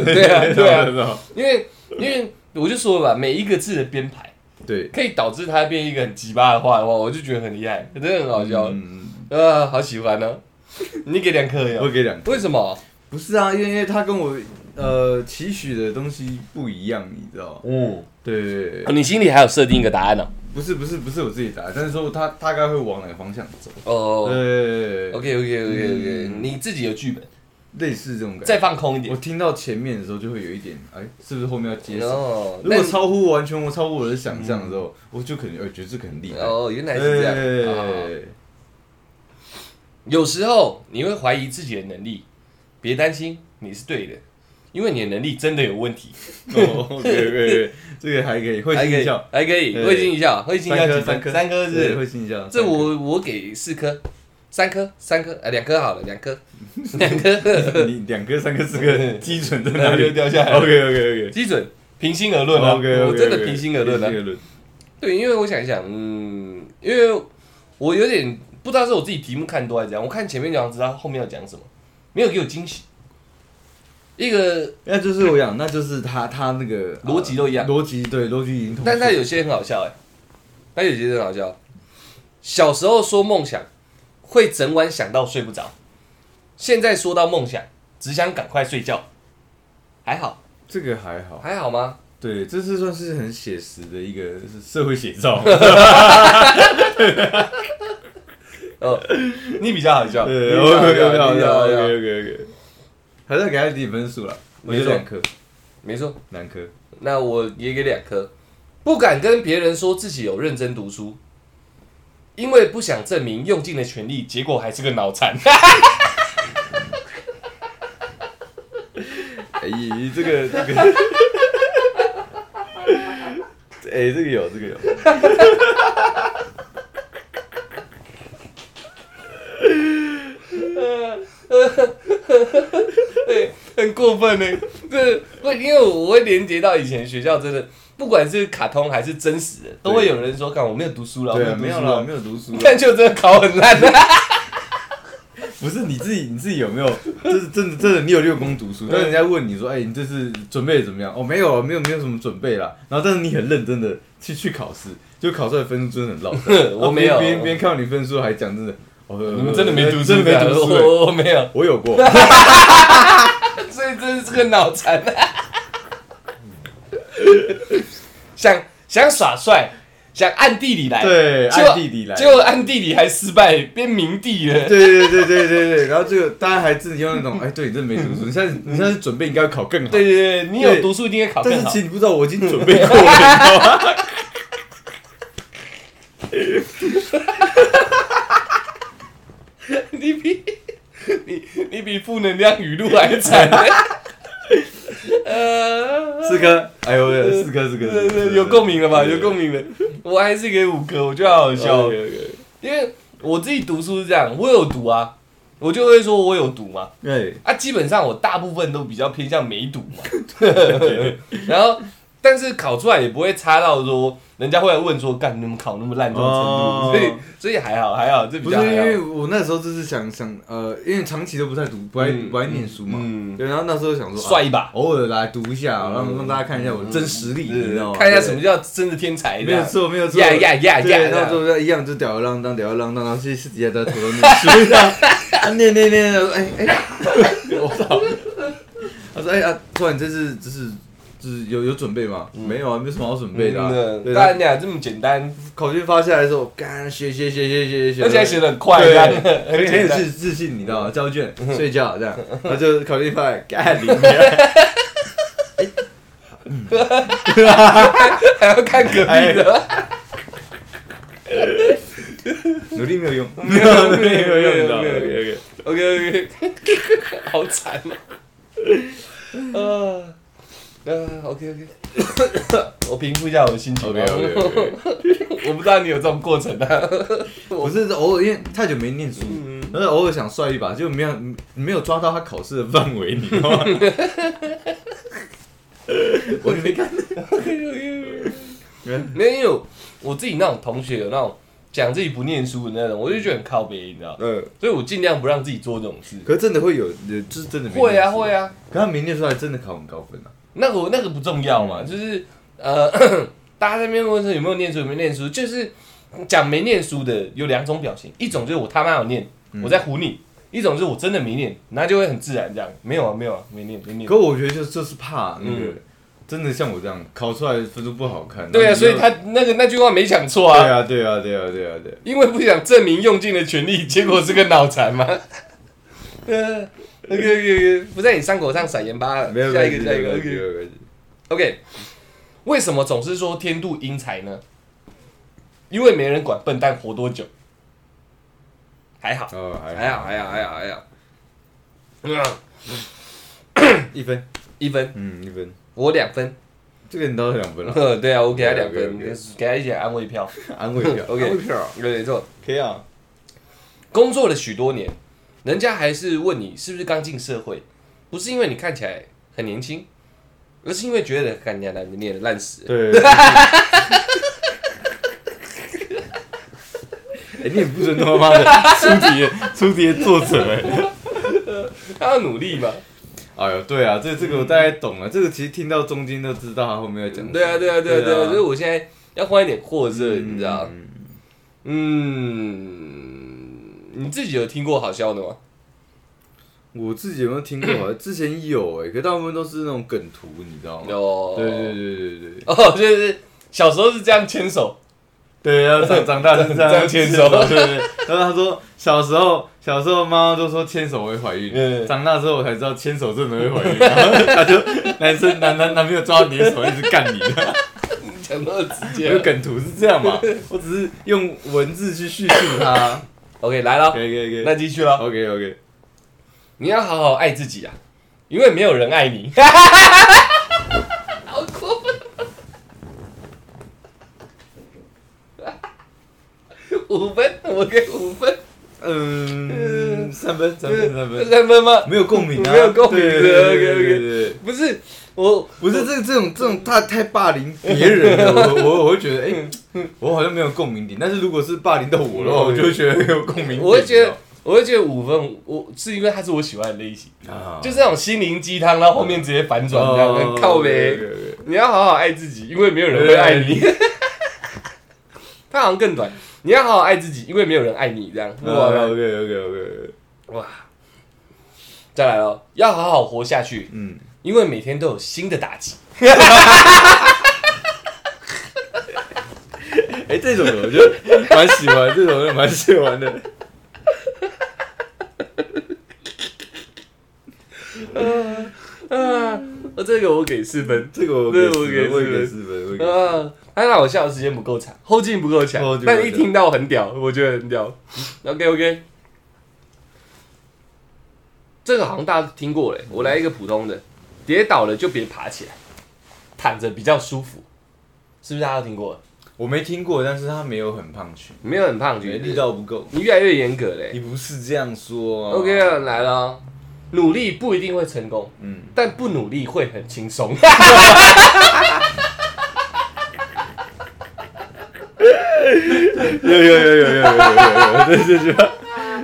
[0.06, 1.68] 对 啊对啊， 啊，因为
[2.00, 4.32] 因为我就说了吧，每一个字的编排
[4.66, 10.38] 对，可以导致他变一个很鸡巴的话的话，我就觉得很厉害，真的很好笑，嗯，啊，好喜欢呢。
[11.06, 11.90] 你给两颗我哟？
[11.92, 12.32] 给两颗。
[12.32, 12.78] 为什么？
[13.10, 14.38] 不是啊，因为因为他跟我
[14.76, 17.62] 呃期许的东西不一样，你知道吗？
[17.66, 20.26] 嗯，对对对，你心里还有设定一个答案呢？
[20.54, 23.72] 不是不是不是我自己答案，但是说他大概会往哪个方向走。
[23.86, 27.24] 哦对，OK OK OK OK，嗯你自己有剧本，
[27.80, 28.46] 类似这种感觉。
[28.46, 29.22] 再放空一点我点。
[29.22, 32.12] 听到前面的时候就会有一点，哎，是不是后面要接什么？
[32.14, 36.40] 哦，如果超乎完全我超乎我的想象的时候，我就可能呃觉得这个很厉害。
[36.46, 37.36] 哦，原来是这样。
[37.76, 38.28] 好好好对
[40.06, 42.24] 有时候你会怀疑自己的能力，
[42.82, 44.14] 别担心，你是对的，
[44.72, 46.10] 因为你的能力真的有问题。
[46.54, 51.04] 哦，OK OK，这个还可以，会心一笑，，还可以，对会心一笑，会心一笑几分？
[51.04, 52.48] 三颗三颗是会心一笑。
[52.48, 54.02] 这我我给四颗，
[54.50, 56.38] 三颗，三颗，呃，两颗好了，两颗，
[56.98, 60.52] 两颗，你两颗、三颗、四颗， 基准在哪那就里掉下来。
[60.54, 61.64] ？OK OK OK 基准，
[62.00, 64.10] 平心而论啊 OK，我真的平心而论啊。
[64.10, 64.38] 论。
[65.00, 67.22] 对，因为我想一想，嗯，因为
[67.78, 71.62] 我有点不知道是我自己题目看多还是怎样，我看前面讲知道后面要讲什么，
[72.14, 72.84] 没有给我惊喜。
[74.18, 78.86] 一个，那就是我讲，那就是他他那个逻辑都一样啊逻辑对逻辑已经通顺。
[78.86, 79.90] 但他有些很好笑哎、
[80.76, 81.58] 他有些很好笑。
[82.42, 83.62] 小时候说梦想，
[84.22, 85.72] 会整晚想到睡不着，
[86.56, 87.64] 现在说到梦想，
[88.00, 89.06] 只想赶快睡觉。
[90.04, 91.98] 还好，这个还好，还好吗？
[92.20, 94.22] 对，这是算是很写实的一个
[94.64, 95.42] 社会写照。
[98.82, 99.00] 哦，
[99.62, 102.40] 你比较好笑，好好 OK 笑 OK，
[103.28, 105.22] 还是要给他低分数了，我觉没错得两颗，
[105.84, 106.16] 没错。
[106.32, 106.60] 两颗。
[107.00, 108.32] 那我也给两颗，
[108.84, 111.16] 不敢跟别人说自己有认真读书，
[112.36, 115.38] 因为不想证明用尽了全力，结果还是个脑残。
[119.54, 119.70] 哎，
[120.16, 120.74] 这个这个，
[123.92, 124.76] 哎，这个有这个有。
[133.28, 134.46] 对，很过分呢。
[134.90, 137.68] 这会因为我会连接到以前学校，真的
[137.98, 142.04] 不管是卡通还是真实的，都会有人说：“看我没有读书了，对啊，我没有了，读书了。
[142.04, 142.54] 没有读书”。
[142.64, 143.92] 但就真的考很烂的。
[145.60, 146.90] 不是你自己，你自己有没有？
[147.24, 151.14] 就是真的真的，你有六功读书，但是人家问你说，哎，你这次准备得怎么样？
[151.16, 152.74] 哦，没有，没有，没有什么准备啦。
[152.90, 154.90] 然后，但是你很认真的去去考试，
[155.20, 156.32] 就考出来分数真的很老。
[156.88, 158.74] 我没有别人别人看到你分数还讲真的，
[159.06, 160.74] 哦，你们真的没读书，真的没读书。
[160.74, 161.96] 哎我我没有，我有过，
[163.70, 165.04] 所以真的是个脑残。
[168.36, 169.70] 想想耍帅，
[170.14, 174.68] 想暗地里来，对，结果暗地里来，结果暗地里还失败，变明帝了。
[174.68, 181.80] 对对对对对对，然后这个大家还自己用那种，哎，对你真的没读书，你现在你现在准备应该要考更好，对对对，你有对读书一定会考更好但是其。
[181.80, 183.80] 实你不知道，我已经准备过了
[186.32, 187.30] 你知道吗？
[189.92, 190.44] 你比
[191.26, 193.50] 你你比负能量语录还惨。
[195.26, 197.86] 呃，四颗，哎呦，四颗四颗，
[198.36, 199.04] 有共鸣了吧？
[199.04, 199.62] 有共鸣了。
[200.04, 201.92] 我还是给五颗，我觉得好好笑。
[202.60, 205.16] 因为我自己读书是这样，我有读啊，
[205.58, 206.90] 我就会说我有读嘛。
[207.02, 210.04] 对，啊，基本上我大部分都比较偏向没读嘛。
[211.48, 211.82] 然后，
[212.22, 216.92] 但是考出来也不会差到说人家会来问说，干你们考那么烂这种程度，哦。
[216.94, 219.08] 所以所以还好还好，这比较还不是因为好。
[219.08, 225.94] 我那时候就是想想，呃，因为长期都不太读，不爱嗯不爱念书嘛，嗯对，然后那时候想说，啊帅一把，偶尔来读一下，嗯。
[225.94, 227.98] 让让大家看一下我的真实力，你知道吗？
[228.00, 231.30] 看一下什么叫真的天才，没有错，没有错，呀呀呀对，呀然后呀！
[231.30, 234.92] 就一样，就吊儿郎当，吊儿郎当，然后去私底下在偷偷念书，这样。
[235.42, 236.78] 啊念念念，哎哎，
[237.60, 238.00] 我操！
[239.14, 240.70] 他说哎呀，突然这是这是
[241.22, 242.28] 就是有有准备吗？
[242.34, 243.70] 没有啊，没什么好准备的啊。
[243.72, 249.88] 嗯对，干呀，这么简单，考卷发下来的时候，干写写写写写写，而且还写的很快，对这样 很很有。
[249.88, 250.90] 自自信，你知道吗？
[250.92, 254.02] 交卷睡觉这样，然后就考卷发来，干你娘！
[258.40, 259.64] 还要看隔壁的，
[262.72, 264.78] 努力没有用，没有努力没有用，你知道
[265.64, 266.28] ？OK OK。
[266.42, 267.86] OK 好惨啊！
[269.54, 270.14] 呃
[270.84, 271.68] 呃，OK OK，
[272.90, 273.88] 我平复一下我的心情。
[273.90, 274.74] OK OK OK，
[275.48, 276.90] 我不知道你有这种过程啊。
[277.50, 281.16] 我是偶尔因为太久没念书，嗯然后偶尔想帅一把，就没有
[281.54, 283.64] 没有抓到他考试的范围，你知道吗？
[286.44, 286.90] 我没看，
[289.14, 289.66] 没有，
[290.02, 291.36] 我自己那种同学有那种
[291.72, 296.18] 讲自己不念书的那种，我就觉得很靠北，你知道，嗯，所以我尽量不让自己做这种事。
[296.26, 296.88] 可是真的会有，
[297.30, 300.32] 就是真的会啊会，啊，可他没念出来，真的考很高分啊。
[300.54, 302.26] 那个那个不重要嘛，就是
[302.58, 302.92] 呃，
[303.58, 305.72] 大家在那边问说有没有念书，有没有念书，就是
[306.28, 309.28] 讲没念书的有两种表情，一种就是我他妈有念，
[309.64, 310.20] 我在唬你；
[310.52, 314.06] 一种就是我真的没念，那就会很自然这样，没有啊没有啊，没念没念。
[314.06, 315.78] 可我觉得就就是怕那个嗯，
[316.28, 318.52] 真的像我这样考出来分数不好看。
[318.52, 325.08] 对啊，所以他那个那句话没讲错啊，对啊对啊对啊对啊对啊，因为不想证明用尽了全力，结果是个脑残嘛。
[326.28, 326.68] 呃
[327.12, 329.30] ，OK OK OK，不在你伤口上撒盐巴了。
[329.32, 330.70] 没有下一个下一个 OK
[331.30, 331.60] OK，
[332.46, 334.40] 为什么总是说天妒英才呢？
[335.70, 337.26] 因为没人管笨蛋活多久。
[339.00, 340.88] 还好，哦，还还好，还好，还好，还好。
[342.04, 344.28] 嗯，一分，
[344.60, 346.36] 一分，嗯，一分，我两分。
[346.90, 349.00] 这个你倒是两分了，呵， 对啊，我给他两分，
[349.38, 350.30] 给他一点安慰票。
[350.58, 352.24] 安慰票 OK 安慰票，对，没错。
[352.46, 352.84] 可以啊。
[353.94, 354.88] 工作了许多年，
[355.44, 357.64] 人家还是问你是不是刚进社会，
[358.10, 359.04] 不是因为你看起来
[359.36, 359.86] 很年轻，
[360.64, 362.68] 而是因为觉得干你娘的念的烂死了。
[362.68, 362.92] 对。
[367.44, 368.44] 哎，你也不准他妈的
[368.80, 370.62] 出题的出题的作者哎。
[371.98, 372.70] 他要努力嘛。
[373.36, 375.10] 哎呦，对啊，这这个我大概懂了。
[375.10, 377.32] 这个其实听到中间都知道他后面要讲什么。
[377.34, 380.70] 对啊，对啊，对啊，对啊，所以我现在要换一点货色，嗯你知道？
[381.64, 383.11] 嗯，
[383.96, 385.36] 你自己有听过好笑的吗？
[386.74, 387.70] 我自己有没有听过？
[387.74, 390.86] 好 像之前有哎，可大部分都是那种梗图，你知道吗？
[390.90, 391.34] 有。
[391.38, 392.44] 对对对对对。
[392.46, 393.20] 哦，就是
[393.52, 394.78] 小时候是这样牵手，
[395.44, 397.78] 对，要长长大是 这样牵手 对对。
[398.08, 403.78] 然后他说小时候小时候妈妈都说牵手会怀孕，嗯长大之后我才知道牵手真的会怀孕。
[403.78, 404.56] 然后他就
[405.00, 407.20] 男生男男男朋友抓你的手一直干你，
[408.22, 408.64] 讲那么
[408.96, 409.20] 直有接。
[409.20, 410.22] 梗图是这样嘛？
[410.48, 413.02] 我只是用文字去叙述它。
[413.42, 414.44] OK，来了可，以可以可以。
[414.44, 414.98] 那继续了。
[414.98, 415.58] OK OK。
[416.58, 417.74] 你要好好爱自己啊，
[418.28, 419.32] 因为没有人爱你。
[421.26, 421.96] 好过分！
[426.88, 428.38] 五分，我给五分，
[428.82, 431.84] 嗯，三分三分三分，三分吗？
[431.88, 434.80] 没有共鸣啊，没有共鸣对对对 OK，OK 对对对对不是
[435.16, 439.24] 我，不是这这种这种太太霸凌别人了，我我我会觉得，
[439.74, 440.98] 哎、我好像没有共鸣点。
[441.00, 443.62] 但是如果是霸凌到我的话，我就会觉得很有共鸣点。
[443.62, 450.96] 我会觉得，我会觉得五分，我是因为他是我喜欢的类型，啊，就是那种心灵鸡汤，然后后面直接反转这样，很 靠呗。
[450.96, 451.06] 呗。
[451.46, 453.60] 你要好好爱自己，因为没有人会爱你。
[455.52, 456.10] 他 好像更短，
[456.44, 458.34] 你要好好爱自己，因为没有人爱你，这样。
[458.44, 459.90] 哇哇，OK OK OK，
[460.28, 460.46] 哇！
[461.94, 465.76] 再来哦，要好好活下去，嗯，因为每天都有新的打击。
[470.08, 470.80] 哎、这种我就
[471.34, 473.08] 蛮喜欢，这种蛮喜欢的。
[478.90, 479.40] 啊，
[479.86, 480.90] 这个我给四分。
[480.92, 482.78] 这个我给四分，我也给四分。
[482.86, 487.74] 啊，他让我笑的时间不够长，后劲不够强后劲，不够强但一听到很屌，我觉得很屌。
[488.26, 488.84] OK OK，
[491.64, 493.82] 这个好像大家听过嘞，我来一个普通的，
[494.26, 495.52] 跌倒了就别爬起来，
[496.38, 497.44] 躺着比较舒服，
[498.22, 499.00] 是不是大家都听过？
[499.38, 502.88] 我没听过，但是他没有很胖去，没有很胖，觉得力道不够。
[502.92, 503.90] 你越来越严格嘞。
[503.94, 506.40] 你不是这样说啊 OK 啊，来了哦，
[506.92, 510.36] 努力不一定会成功，嗯，但不努力会很轻松。
[516.22, 518.48] 有有有有有有有有有，这这句话，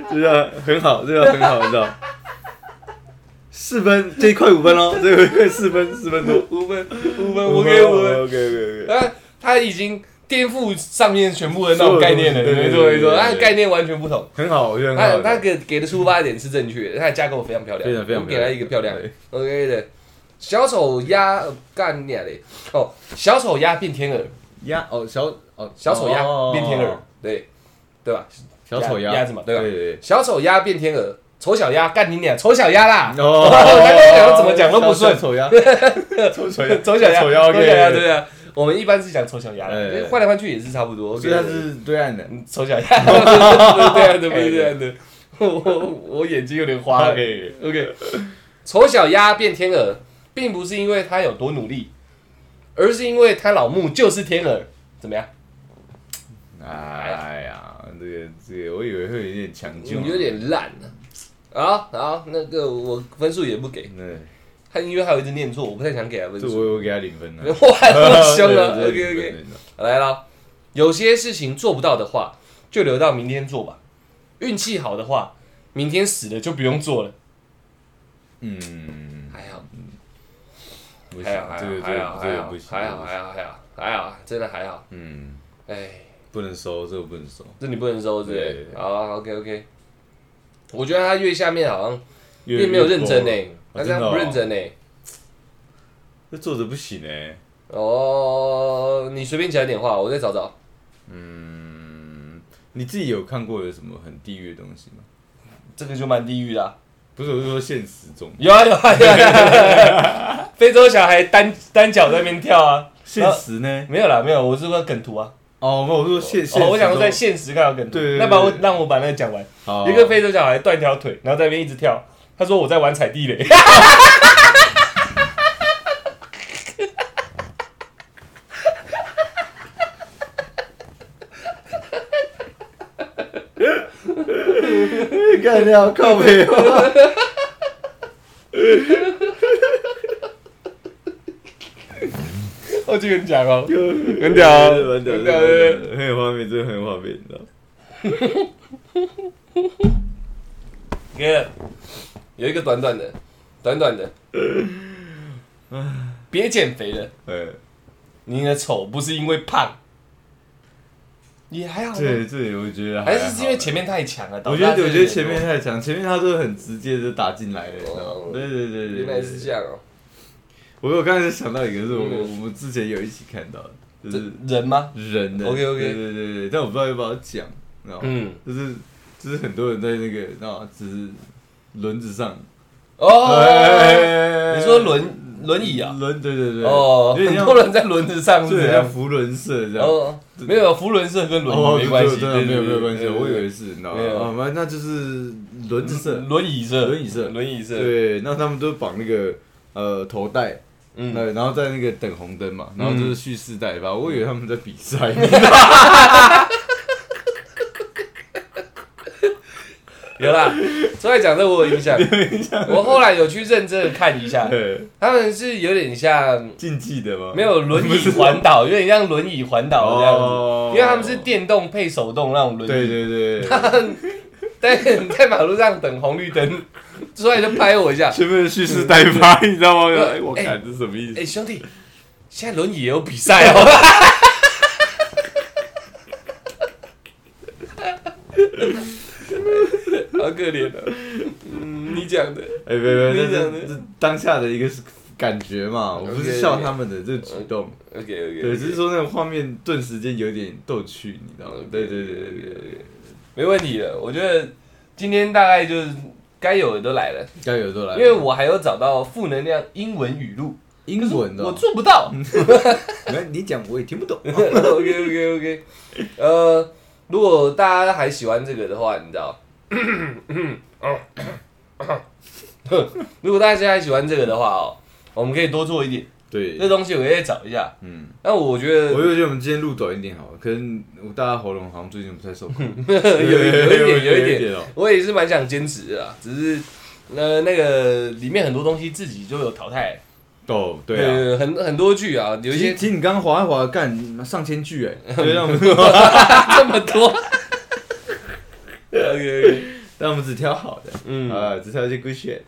[0.10, 1.90] 这句话很好，这句话很好，你知道？
[3.60, 6.88] 四分，这快五分喽， 这个快四分，四分多，五分，
[7.20, 8.24] 五分，我给五分。
[8.24, 14.26] OK OK OK，他他已经颠覆上面全部的那种概念了，没错没错，他的概念完全不同。
[14.36, 15.22] 很好，我觉得很他好。
[15.22, 18.96] 他给给的出发点是正确的，他的架构非常漂亮，非常非常给他一个漂亮
[19.32, 19.86] OK 的。
[20.40, 22.40] 小丑鸭呃干你嘞！
[22.72, 24.22] 哦，小丑鸭变天鹅，
[24.66, 27.48] 鸭哦小哦小丑鸭哦变天鹅，对
[28.04, 28.28] 对吧？
[28.70, 33.14] 小丑鸭鸭子嘛对吧对对小丑鸭变天鹅，丑小鸭干你俩，丑小鸭啦！
[33.16, 33.24] 对。
[33.24, 35.50] 哦，刚刚讲怎么讲都不顺丑鸭，
[36.34, 38.26] 丑丑，丑小鸭，丑鸭丑 OK，小鸭，对啊。
[38.56, 39.68] 我们一般是讲丑小鸭
[40.10, 41.16] 换来换去也是差不多。
[41.20, 42.24] 所以它是对岸的。
[42.32, 44.92] 嗯丑小鸭， 对啊，对不是这样的。
[45.38, 47.12] 我我我眼睛有点花了。
[47.12, 47.94] OK，OK，
[48.66, 49.96] 丑小鸭变天鹅，
[50.34, 51.92] 并不是因为它有多努力，
[52.76, 54.64] 而是因为它老木就是天鹅。
[55.00, 55.24] 怎么样？
[56.66, 57.62] 哎呀，
[58.00, 60.88] 这个这个，我以为会有一点强你劲，有点烂呢。
[61.54, 64.18] 好好，那个我分数也不给，对，
[64.72, 66.60] 他因为还有一直念错，我不太想给他分这数。
[66.60, 67.44] 我我给他零分了。
[67.50, 69.32] 哇，那么凶啊 对！OK 对 OK，
[69.78, 70.26] 对来了，
[70.74, 72.38] 有些事情做不到的话，
[72.70, 73.80] 就留到明天做吧。
[74.40, 75.34] 运气好的话，
[75.74, 77.12] 明天死了就不用做了。
[78.42, 79.64] 嗯，还好，
[81.10, 84.86] 不行还好，，这个这个这还好个不行，还好，还好，还好，还好，真的还好。
[84.92, 85.90] 嗯，哎，
[86.32, 87.44] 不能收，这个不能收。
[87.60, 88.76] 这你不能收，对不对对？
[88.76, 89.66] 好，OK OK。
[90.74, 92.02] 我觉得他越下面好像
[92.46, 93.32] 越没有认真呢，
[93.74, 94.32] 他这样不认。
[94.32, 94.56] 真呢。
[96.32, 97.38] 这作者不行哎。
[97.70, 100.54] 哦，你随便讲一点话，我再找找。
[101.10, 102.42] 嗯，
[102.74, 105.04] 你自己有看过有什么很地狱的东西吗？
[105.76, 106.76] 这个就蛮地狱的啊。
[107.16, 108.32] 不是，我是说现实中。
[108.38, 109.26] 有啊有啊有啊有
[109.98, 110.50] 啊！
[110.56, 112.90] 非洲小孩单单脚在那边跳啊。
[113.04, 113.88] 现实呢？
[113.90, 115.34] 没有啦，没有，我是说梗图啊。
[115.60, 118.00] 哦，我说现实、我想说在现实看到更多。
[118.00, 119.44] 对,那把我让我把那个讲完。
[119.90, 122.04] 一个非洲小孩断条腿，然后在那边一直跳。
[122.38, 123.44] 他说我在玩踩地雷。
[135.44, 136.54] 干掉靠背吗？
[142.88, 145.34] 我就跟你讲哦， 很屌哦，很屌，很屌，
[145.98, 147.42] 很有画面，真的很有画面，你知道？
[151.18, 151.46] 哥，
[152.38, 153.12] 有一个短短的，
[153.62, 154.10] 短短的，
[156.32, 157.48] 别减肥了，呃，
[158.26, 159.78] 你的丑不是因为胖，
[161.50, 163.58] 也还好吧，对对，我觉得还是是因为。
[163.58, 164.42] 前面太强了。
[164.46, 168.32] 我觉得，我觉得前面太强，前面他都很直接就打进来了，你知道哦吗？
[168.34, 169.80] 对对对对，原来是这样哦。
[170.82, 173.72] 我我刚才想到一个，是我嗯我们之前有一起看到的，
[174.04, 174.90] 就是人吗？
[174.96, 175.46] 人的。
[175.48, 177.46] OK，OK 对对对对，但我不知道要不要讲，
[177.84, 178.02] 你知道吗？
[178.04, 178.74] 嗯，就是
[179.20, 181.08] 就是很多人在那个啊，只是
[181.74, 182.38] 轮子上。
[182.98, 185.04] 哦，哎你说轮
[185.44, 185.96] 轮椅啊？
[186.00, 186.64] 轮对对对。
[186.64, 188.72] 哦，很多人在轮子上是对。
[188.72, 189.88] 像福伦社这样。
[189.88, 194.02] 哦，没有，福伦社跟轮哦，椅没关系，没有没有关系，我以为是，你知道吗？
[194.02, 195.32] 没有啊，那那就是
[195.70, 196.18] 轮子社。
[196.30, 199.34] 轮椅社，轮椅社轮椅社，对，那他们都绑那个
[199.74, 200.60] 呃头带，
[200.98, 203.94] 嗯，对，然后在那个等红灯嘛，然后就是蓄势待发。
[203.94, 205.14] 我以为他们在比赛，
[210.20, 210.52] 有啦。
[211.00, 211.96] 所以讲这我有印象，
[212.68, 214.50] 我后来有去认真的看一下，
[215.00, 217.32] 他们是有点像竞技的吗？
[217.36, 223.48] 没有轮椅环岛，有点像轮椅环岛这样子，哦因为他们是电动配手动那种轮对椅，对对对，
[224.60, 226.64] 但你在马路上等红绿灯，
[227.18, 229.96] 出来就拍我一下，前面的蓄势待发，你知道吗？
[229.96, 231.20] 哎我看这是什么意思。
[231.20, 231.26] 哎、？
[231.26, 231.64] 兄弟，
[232.30, 233.66] 现在轮椅也有比赛哦。
[240.20, 240.84] 好可怜的、
[241.62, 243.82] 嗯，你讲的，哎，别别，你讲的。
[243.98, 244.70] 当下的一个
[245.18, 251.56] 感觉嘛，我不是笑他们的这个举动，OK OK，对，只是说那个画面顿时间有点逗趣，你知道吗？
[251.72, 252.86] 对对对对对，
[253.36, 253.98] 没问题的。
[254.00, 254.50] 我觉得
[254.96, 255.90] 今天大概就是
[256.40, 262.12] 该有的都来了，该有的都来了，因为我还有找到负能量英文语录，英文的我哦，做不到。
[263.08, 264.20] 来你讲我也听不懂。
[264.24, 265.64] OK OK OK，
[266.18, 266.72] 呃，
[267.08, 269.40] 如果大家还喜欢这个的话，你知道，
[273.22, 274.78] 如果大家还喜欢这个的话哦，
[275.14, 276.06] 我们可以多做一点。
[276.30, 277.72] 对这，东西我再找一下。
[277.82, 284.64] 嗯，那我觉得我就觉得我们今天录短一点好了，可能我大家喉咙好像最近不太受控，有有一点有一点，哦。
[284.76, 286.62] 我也是蛮想坚持的啦，只是
[287.16, 290.00] 呃那个里面很多东西自己就有淘汰。
[290.48, 291.14] 哦，对啊。
[291.14, 297.08] 呃，很很多剧啊，有一些其实你刚刚划一划，干上千句哎，对， 让我们 这么多。
[298.92, 299.64] OK
[300.00, 302.40] 让我们只挑好的，嗯，啊，只挑一些 good shit。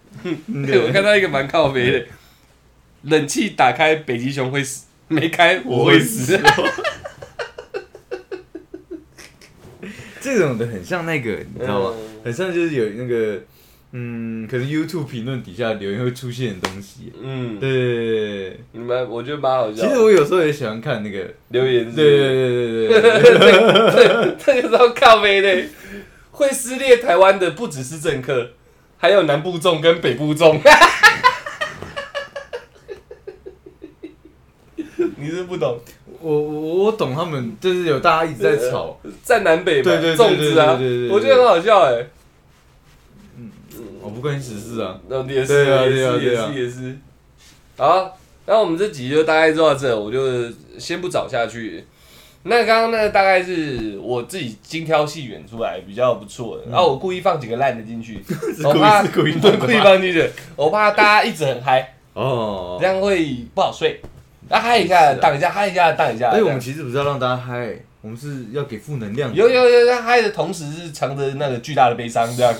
[0.65, 2.05] 对我看到一个蛮靠背的，
[3.04, 6.39] 冷气打开北极熊会死，没开我会死。
[10.22, 11.93] 这种的很像那个，你知道吗？
[11.97, 13.41] 嗯很像就是有那个，
[13.93, 17.14] 嗯，可能 YouTube 评论底下留言会出现的东西。
[17.24, 18.16] 嗯，对对对
[18.50, 19.88] 对你们我觉得蛮好对，笑。
[19.88, 23.08] 其实我有时候也喜欢看那个，留言对对对对
[23.89, 25.64] 对， 这个时候靠背的，
[26.32, 28.52] 会撕裂台湾的不只是政客，
[28.97, 30.62] 还有南部众跟北部众。
[35.20, 35.78] 你是不懂，
[36.22, 40.80] 我我我懂他们，就是有大家一直在吵，在南北嘛，对对对粽子啊
[41.11, 42.05] 我觉得很好笑哎。
[44.01, 44.99] 我不关心时事啊。
[45.07, 46.97] 那也是也是也是也是。
[47.78, 51.84] 好，那我们这集就大概做到这，我就先不找下去。
[52.43, 58.17] 那刚刚那个大概是我自己精挑细选出来比较不错的，然后我故意放几个烂的进去，
[58.63, 59.34] 我怕故意
[59.84, 63.99] 放进去，我怕大家一直很嗨，哦这，样会不好睡。
[64.50, 66.30] 啊，嗨一下，荡一下，嗨一下，荡一下。
[66.32, 72.54] 而且我们其实不是要让大家嗨，我们是要给负能量，有有有，在嗨的同时是藏着那个巨大的悲伤，这样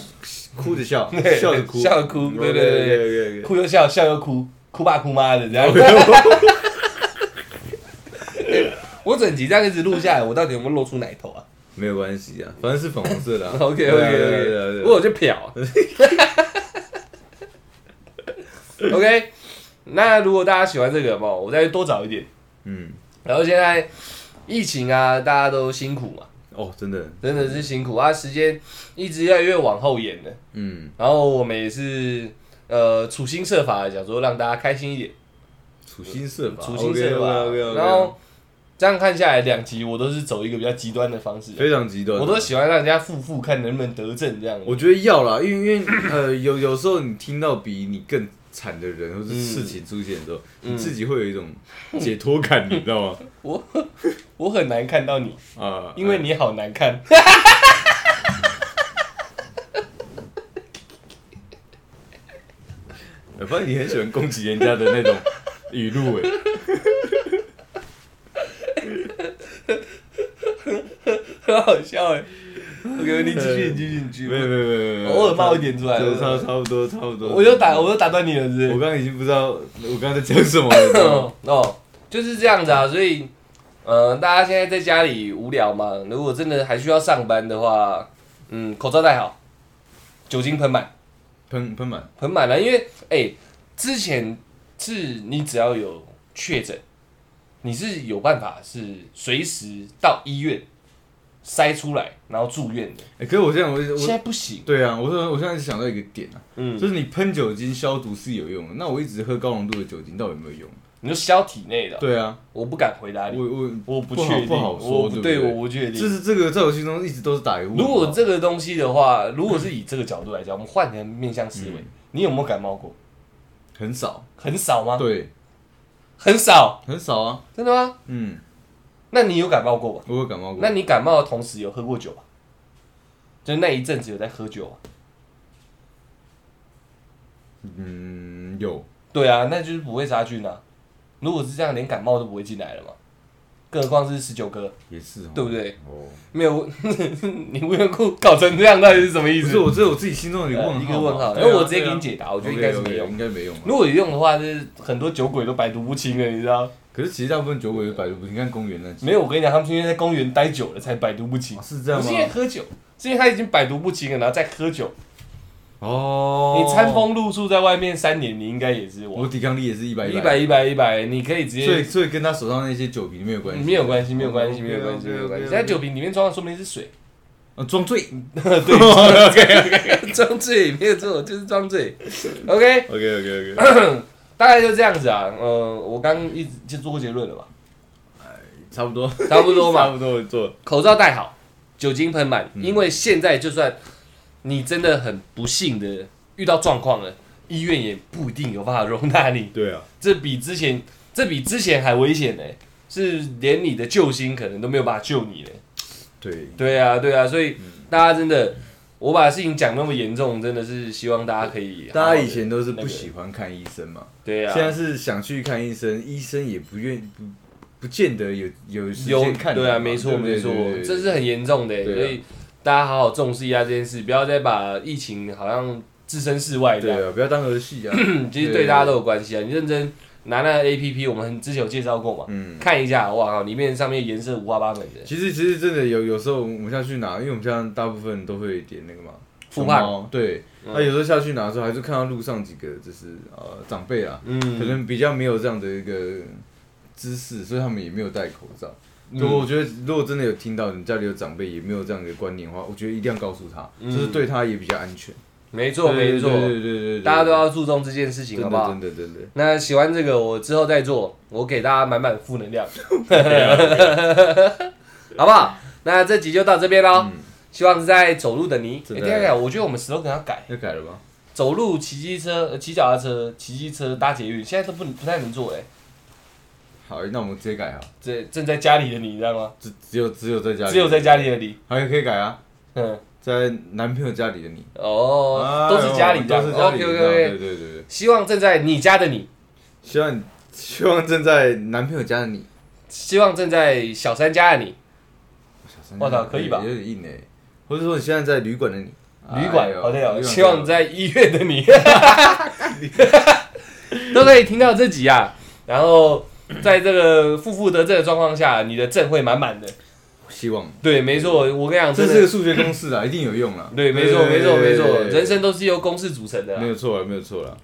[0.56, 1.12] 哭着笑，
[1.42, 5.68] 笑着哭，笑着哭对对对对哭又笑，笑又哭，哭爸哭妈的这样。
[9.04, 13.56] 我整集这样一直录下来，我到底有没有露出奶头啊没有关系啊，反正是粉红色的啊。
[13.60, 15.36] OK 对 OK OK，对啊我有去瞟。
[18.94, 19.32] OK，
[19.94, 22.26] 那如果大家喜欢这个嘛，我再多找一点。
[22.66, 22.90] 嗯，
[23.24, 23.88] 然后现在
[24.46, 26.24] 疫情啊，大家都辛苦嘛，
[26.54, 28.60] 哦，真的，真的是辛苦啊，时间
[28.96, 30.32] 一直越来越往后延了。
[30.54, 32.30] 嗯，然后我们也是
[32.68, 35.12] 呃处心设法的想说让大家开心一点，
[35.86, 37.46] 处心设法，处心设法。
[37.76, 38.18] 然后
[38.78, 44.60] 这样看下来，两集我都是走一个比较极端的方式，非常极端，我都喜欢让人家复复看能不能得正这样。
[44.66, 51.48] 我觉得要啦，因为因为呃，有有时候你听到比你更惨的人或者事情出现之后，你自己会有一种
[52.00, 53.20] 解脱感， 你知道吗？
[53.42, 53.64] 我
[54.38, 57.00] 我很难看到你啊，因为你好难看。
[63.42, 65.16] 我发现你很喜欢攻击人家的那种
[65.72, 66.30] 语录哎，
[71.42, 72.24] 很好笑哎。
[72.84, 74.28] OK，你继续，你继续，你继续。
[74.30, 76.00] 没有没有没有没有，偶尔冒一点出来。
[76.00, 77.30] 对，差差不多差不多。
[77.30, 78.68] 我又打，我又打断你了，是不是？
[78.70, 81.34] 我刚刚已经不知道我刚刚在讲什么了。
[81.44, 81.76] 哦，
[82.10, 83.28] 就是这样子啊，所以，
[83.84, 88.08] 呃，大家现在在家里无聊嘛，如果真的还需要上班的话，
[88.50, 89.38] 嗯，口罩戴好，
[90.30, 90.90] 酒精喷满，
[91.50, 93.30] 喷喷满，喷满了，因为哎，
[93.76, 94.38] 之前
[94.78, 94.94] 是
[95.26, 96.02] 你只要有
[96.34, 96.80] 确诊，
[97.64, 100.62] 你是有办法是随时到医院。
[101.50, 103.04] 筛出来，然后住院的。
[103.18, 104.62] 哎，可是我现在我现在不行。
[104.64, 110.70] 对啊，我说我现在想到一个点啊，嗯，就是你喷酒精消毒是有用的，那我一直喝高浓度的酒精，到底有没有用？
[111.02, 111.98] 你说消体内的？
[111.98, 113.38] 对啊，我不敢回答你。
[113.38, 116.00] 我我我不确定，不好说，对，我不确定。
[116.00, 117.66] 就是这个在我心中一直都是打一。
[117.66, 122.94] 如果这个东西的话，如果是以这个角度来讲，我们换成面向思维，你有没有感冒过？
[123.78, 124.98] 很少，很少吗？
[124.98, 125.30] 对，
[126.18, 127.96] 很少，很少啊，真的吗？
[128.08, 128.38] 嗯。
[129.12, 130.02] 那你有感冒过吗？
[130.08, 130.60] 我有感冒过。
[130.62, 132.22] 那你感冒的同时有喝过酒吗？
[133.44, 134.74] 就那一阵子有在喝酒啊？
[137.64, 138.84] 嗯，有。
[139.12, 140.62] 对啊，那就是不会杀菌啊。
[141.20, 142.90] 如果是这样，连感冒都不会进来了嘛？
[143.72, 145.78] 更何况是十九哥，也是，对不对？
[145.88, 146.68] 哦，没有，
[147.52, 149.48] 你无缘故搞成这样，到底是什么意思？
[149.50, 151.36] 不是，我只有我自己心中的一个问号。
[151.36, 153.56] 因为我直接给你解答，我觉得应该是没用，应该没用。
[153.66, 156.68] 如果有用的话，就是很多酒鬼都百毒不侵了，你知道？
[156.92, 162.08] 可是其实大部分酒鬼都百毒不侵，你看公园那没有，我跟你讲，他们是因为在公园待久了才百毒不侵，是这样吗？
[162.08, 162.64] 是因为喝酒，
[162.98, 164.92] 是因为他已经百毒不侵了，然后再喝酒。
[165.80, 171.66] 哦，你餐风露宿在外面三年，你应该也是我抵抗力也是一百一百一百一百，你可以直接。
[171.66, 175.48] 所以所以跟他手上那些酒瓶没有关系，没有关系，没有关系，没有关系，没有关系。
[175.48, 176.90] 在酒瓶里面装的说明是水，
[177.66, 178.04] 装醉，
[178.36, 181.96] 对，装醉 没有错，就是装醉。
[182.46, 184.02] OK OK OK OK，
[184.40, 185.26] 大概就这样子啊。
[185.38, 187.44] 呃，我刚一直就做过结论了吧？
[188.24, 188.28] 哎，
[188.72, 190.56] 差不多，差不多嘛， 差不多做。
[190.64, 191.36] 口罩戴好，
[191.78, 193.76] 酒精喷满，因为现在就算。
[194.44, 197.14] 你真的很不幸的遇到状况了，
[197.50, 199.50] 医院也不一定有办法容纳你。
[199.54, 200.82] 对啊，这比之前
[201.14, 202.44] 这比之前还危险呢，
[202.88, 205.52] 是连你的救星可能都没有办法救你嘞。
[206.22, 207.58] 对，对啊，对啊，所以
[207.90, 208.56] 大家真的，
[209.00, 211.90] 我把事情讲那么严重，真的是希望大家可以。
[211.94, 217.24] 大家以前都是不喜欢看医生嘛，对啊，现在是想去看医生，医生也不愿不
[217.80, 219.56] 不见得有有时间看。
[219.56, 222.22] 对啊，没错没错，这是很严重的，所以。
[222.62, 226.78] 大家好好重视一下这件事，不要再把疫情好像置身事外。
[226.78, 227.98] 对啊，不要当儿戏啊。
[228.30, 229.42] 其实对大家都有关系啊。
[229.42, 229.90] 你认真
[230.30, 232.26] 拿那个 A P P，我们之前有介绍过嘛？
[232.30, 232.58] 嗯。
[232.58, 235.04] 看一下，哇靠，里面上面颜色五花八门的。
[235.04, 239.12] 其实其实真的有有时候我们下去拿，因为我们现在大部分都会点那个嘛。
[239.50, 240.08] 富胖。
[240.10, 240.44] 对。
[240.66, 245.94] 那有时候下去拿的时候，还是看到路上几个就是呃长辈啊，嗯，可能比较没有这样的一个
[246.96, 248.70] 姿势，所以他们也没有戴口罩。
[249.12, 255.16] 如果我觉得，如果真的有听到你家里有长辈也没有这样的观念的话，我觉得一定要告诉他，就是对他也比较安全。
[255.52, 258.70] 没错，没错，对对对，大家都要注重这件事情，好不好？
[258.70, 259.20] 真的真的。
[259.34, 262.66] 那喜欢这个，我之后再做，我给大家满满负能量，
[265.18, 265.58] 好不好？
[265.84, 267.08] 那这集就到这边喽。
[267.52, 271.00] 希望是在走路的你，哎，等下，我觉得我们 slogan 要改，要改了吧？
[271.34, 275.64] 走路、骑机车、骑脚踏车、骑机车、搭捷运，现在都不不太能做，哎。
[276.88, 277.80] 好，那我们直接改啊。
[278.00, 279.52] 这正在家里的你，知道吗？
[279.60, 282.40] 只只有只有在家，只有在家里的你，还可以改啊。
[282.76, 284.66] 嗯，在男朋友家里的你。
[284.76, 286.42] 哦，都是家里的。
[286.42, 286.86] 都是家里的。
[286.86, 287.86] 对对对对。
[287.88, 289.28] 希望正在你家的你。
[289.82, 292.46] 希望希望正在男朋友家的你。
[292.88, 294.76] 希望正在小三家的你。
[295.68, 296.00] 小三。
[296.00, 296.62] 我操，可以吧？
[296.64, 297.20] 有点硬哎。
[297.68, 298.86] 或者说你现在在旅馆的你。
[299.36, 300.22] 旅馆，哦。
[300.22, 301.66] 希望在医院的你。
[304.14, 305.34] 都可以听到这集啊，
[305.66, 306.26] 然后。
[306.64, 309.68] 在这个负负得正的状况下，你的正会满满的。
[310.40, 313.70] 希望对，没错，我跟你讲，这是个数学公式啊，一定有用啊。
[313.76, 316.58] 对，没错，没错，没错，人生都是由公式组成的。
[316.58, 317.58] 没有错了，没有错了。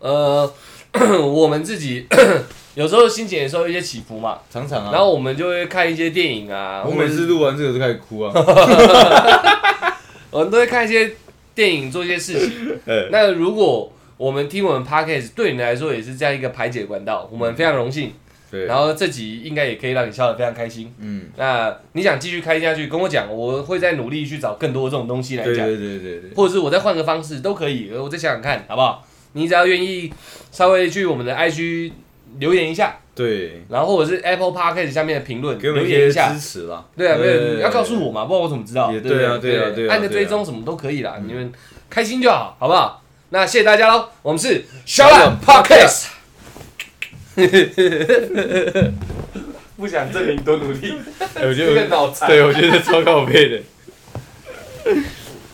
[0.00, 0.52] 呃，
[1.24, 2.06] 我们自己
[2.76, 4.90] 有时候心情也受一些起伏嘛，常常啊。
[4.92, 6.84] 然后我们就会看一些电影啊。
[6.86, 8.30] 我每次录完这个就开始哭啊。
[10.30, 11.12] 我们都会看一些
[11.54, 12.78] 电影，做一些事情。
[13.10, 18.12] 那如果我们听我们 podcast 对你来说也是这样一个排解管道，我们非常荣幸。
[18.50, 20.92] 对，然后这集应该也可以让你笑得非常开心。
[20.98, 25.54] 嗯，那你想继续开下去，跟我讲，我会再努力去找更多这种东西来讲。
[25.54, 29.06] 对对对对或者是我再换个方式都可以，我再想想看，好不好？
[29.34, 30.12] 你只要愿意
[30.50, 31.92] 稍微去我们的 IG
[32.38, 32.98] 留言一下。
[33.14, 33.62] 对。
[33.68, 36.84] 然后或者是 Apple Podcast 下面的评论留言一下支持啦。
[36.96, 38.90] 对啊，没有要告诉我嘛，不然我怎么知道？
[38.90, 39.94] 对啊对啊对啊。
[39.94, 41.52] 按个追踪什么都可以啦，你们
[41.88, 43.02] 开心就好，好不好？
[43.32, 44.64] 那谢谢大家喽，我们是
[44.98, 46.19] Up Podcast。
[49.76, 50.92] 不想证明多努力，
[51.34, 52.26] 哎我觉这个得。
[52.26, 53.58] 对，我觉得超靠背的。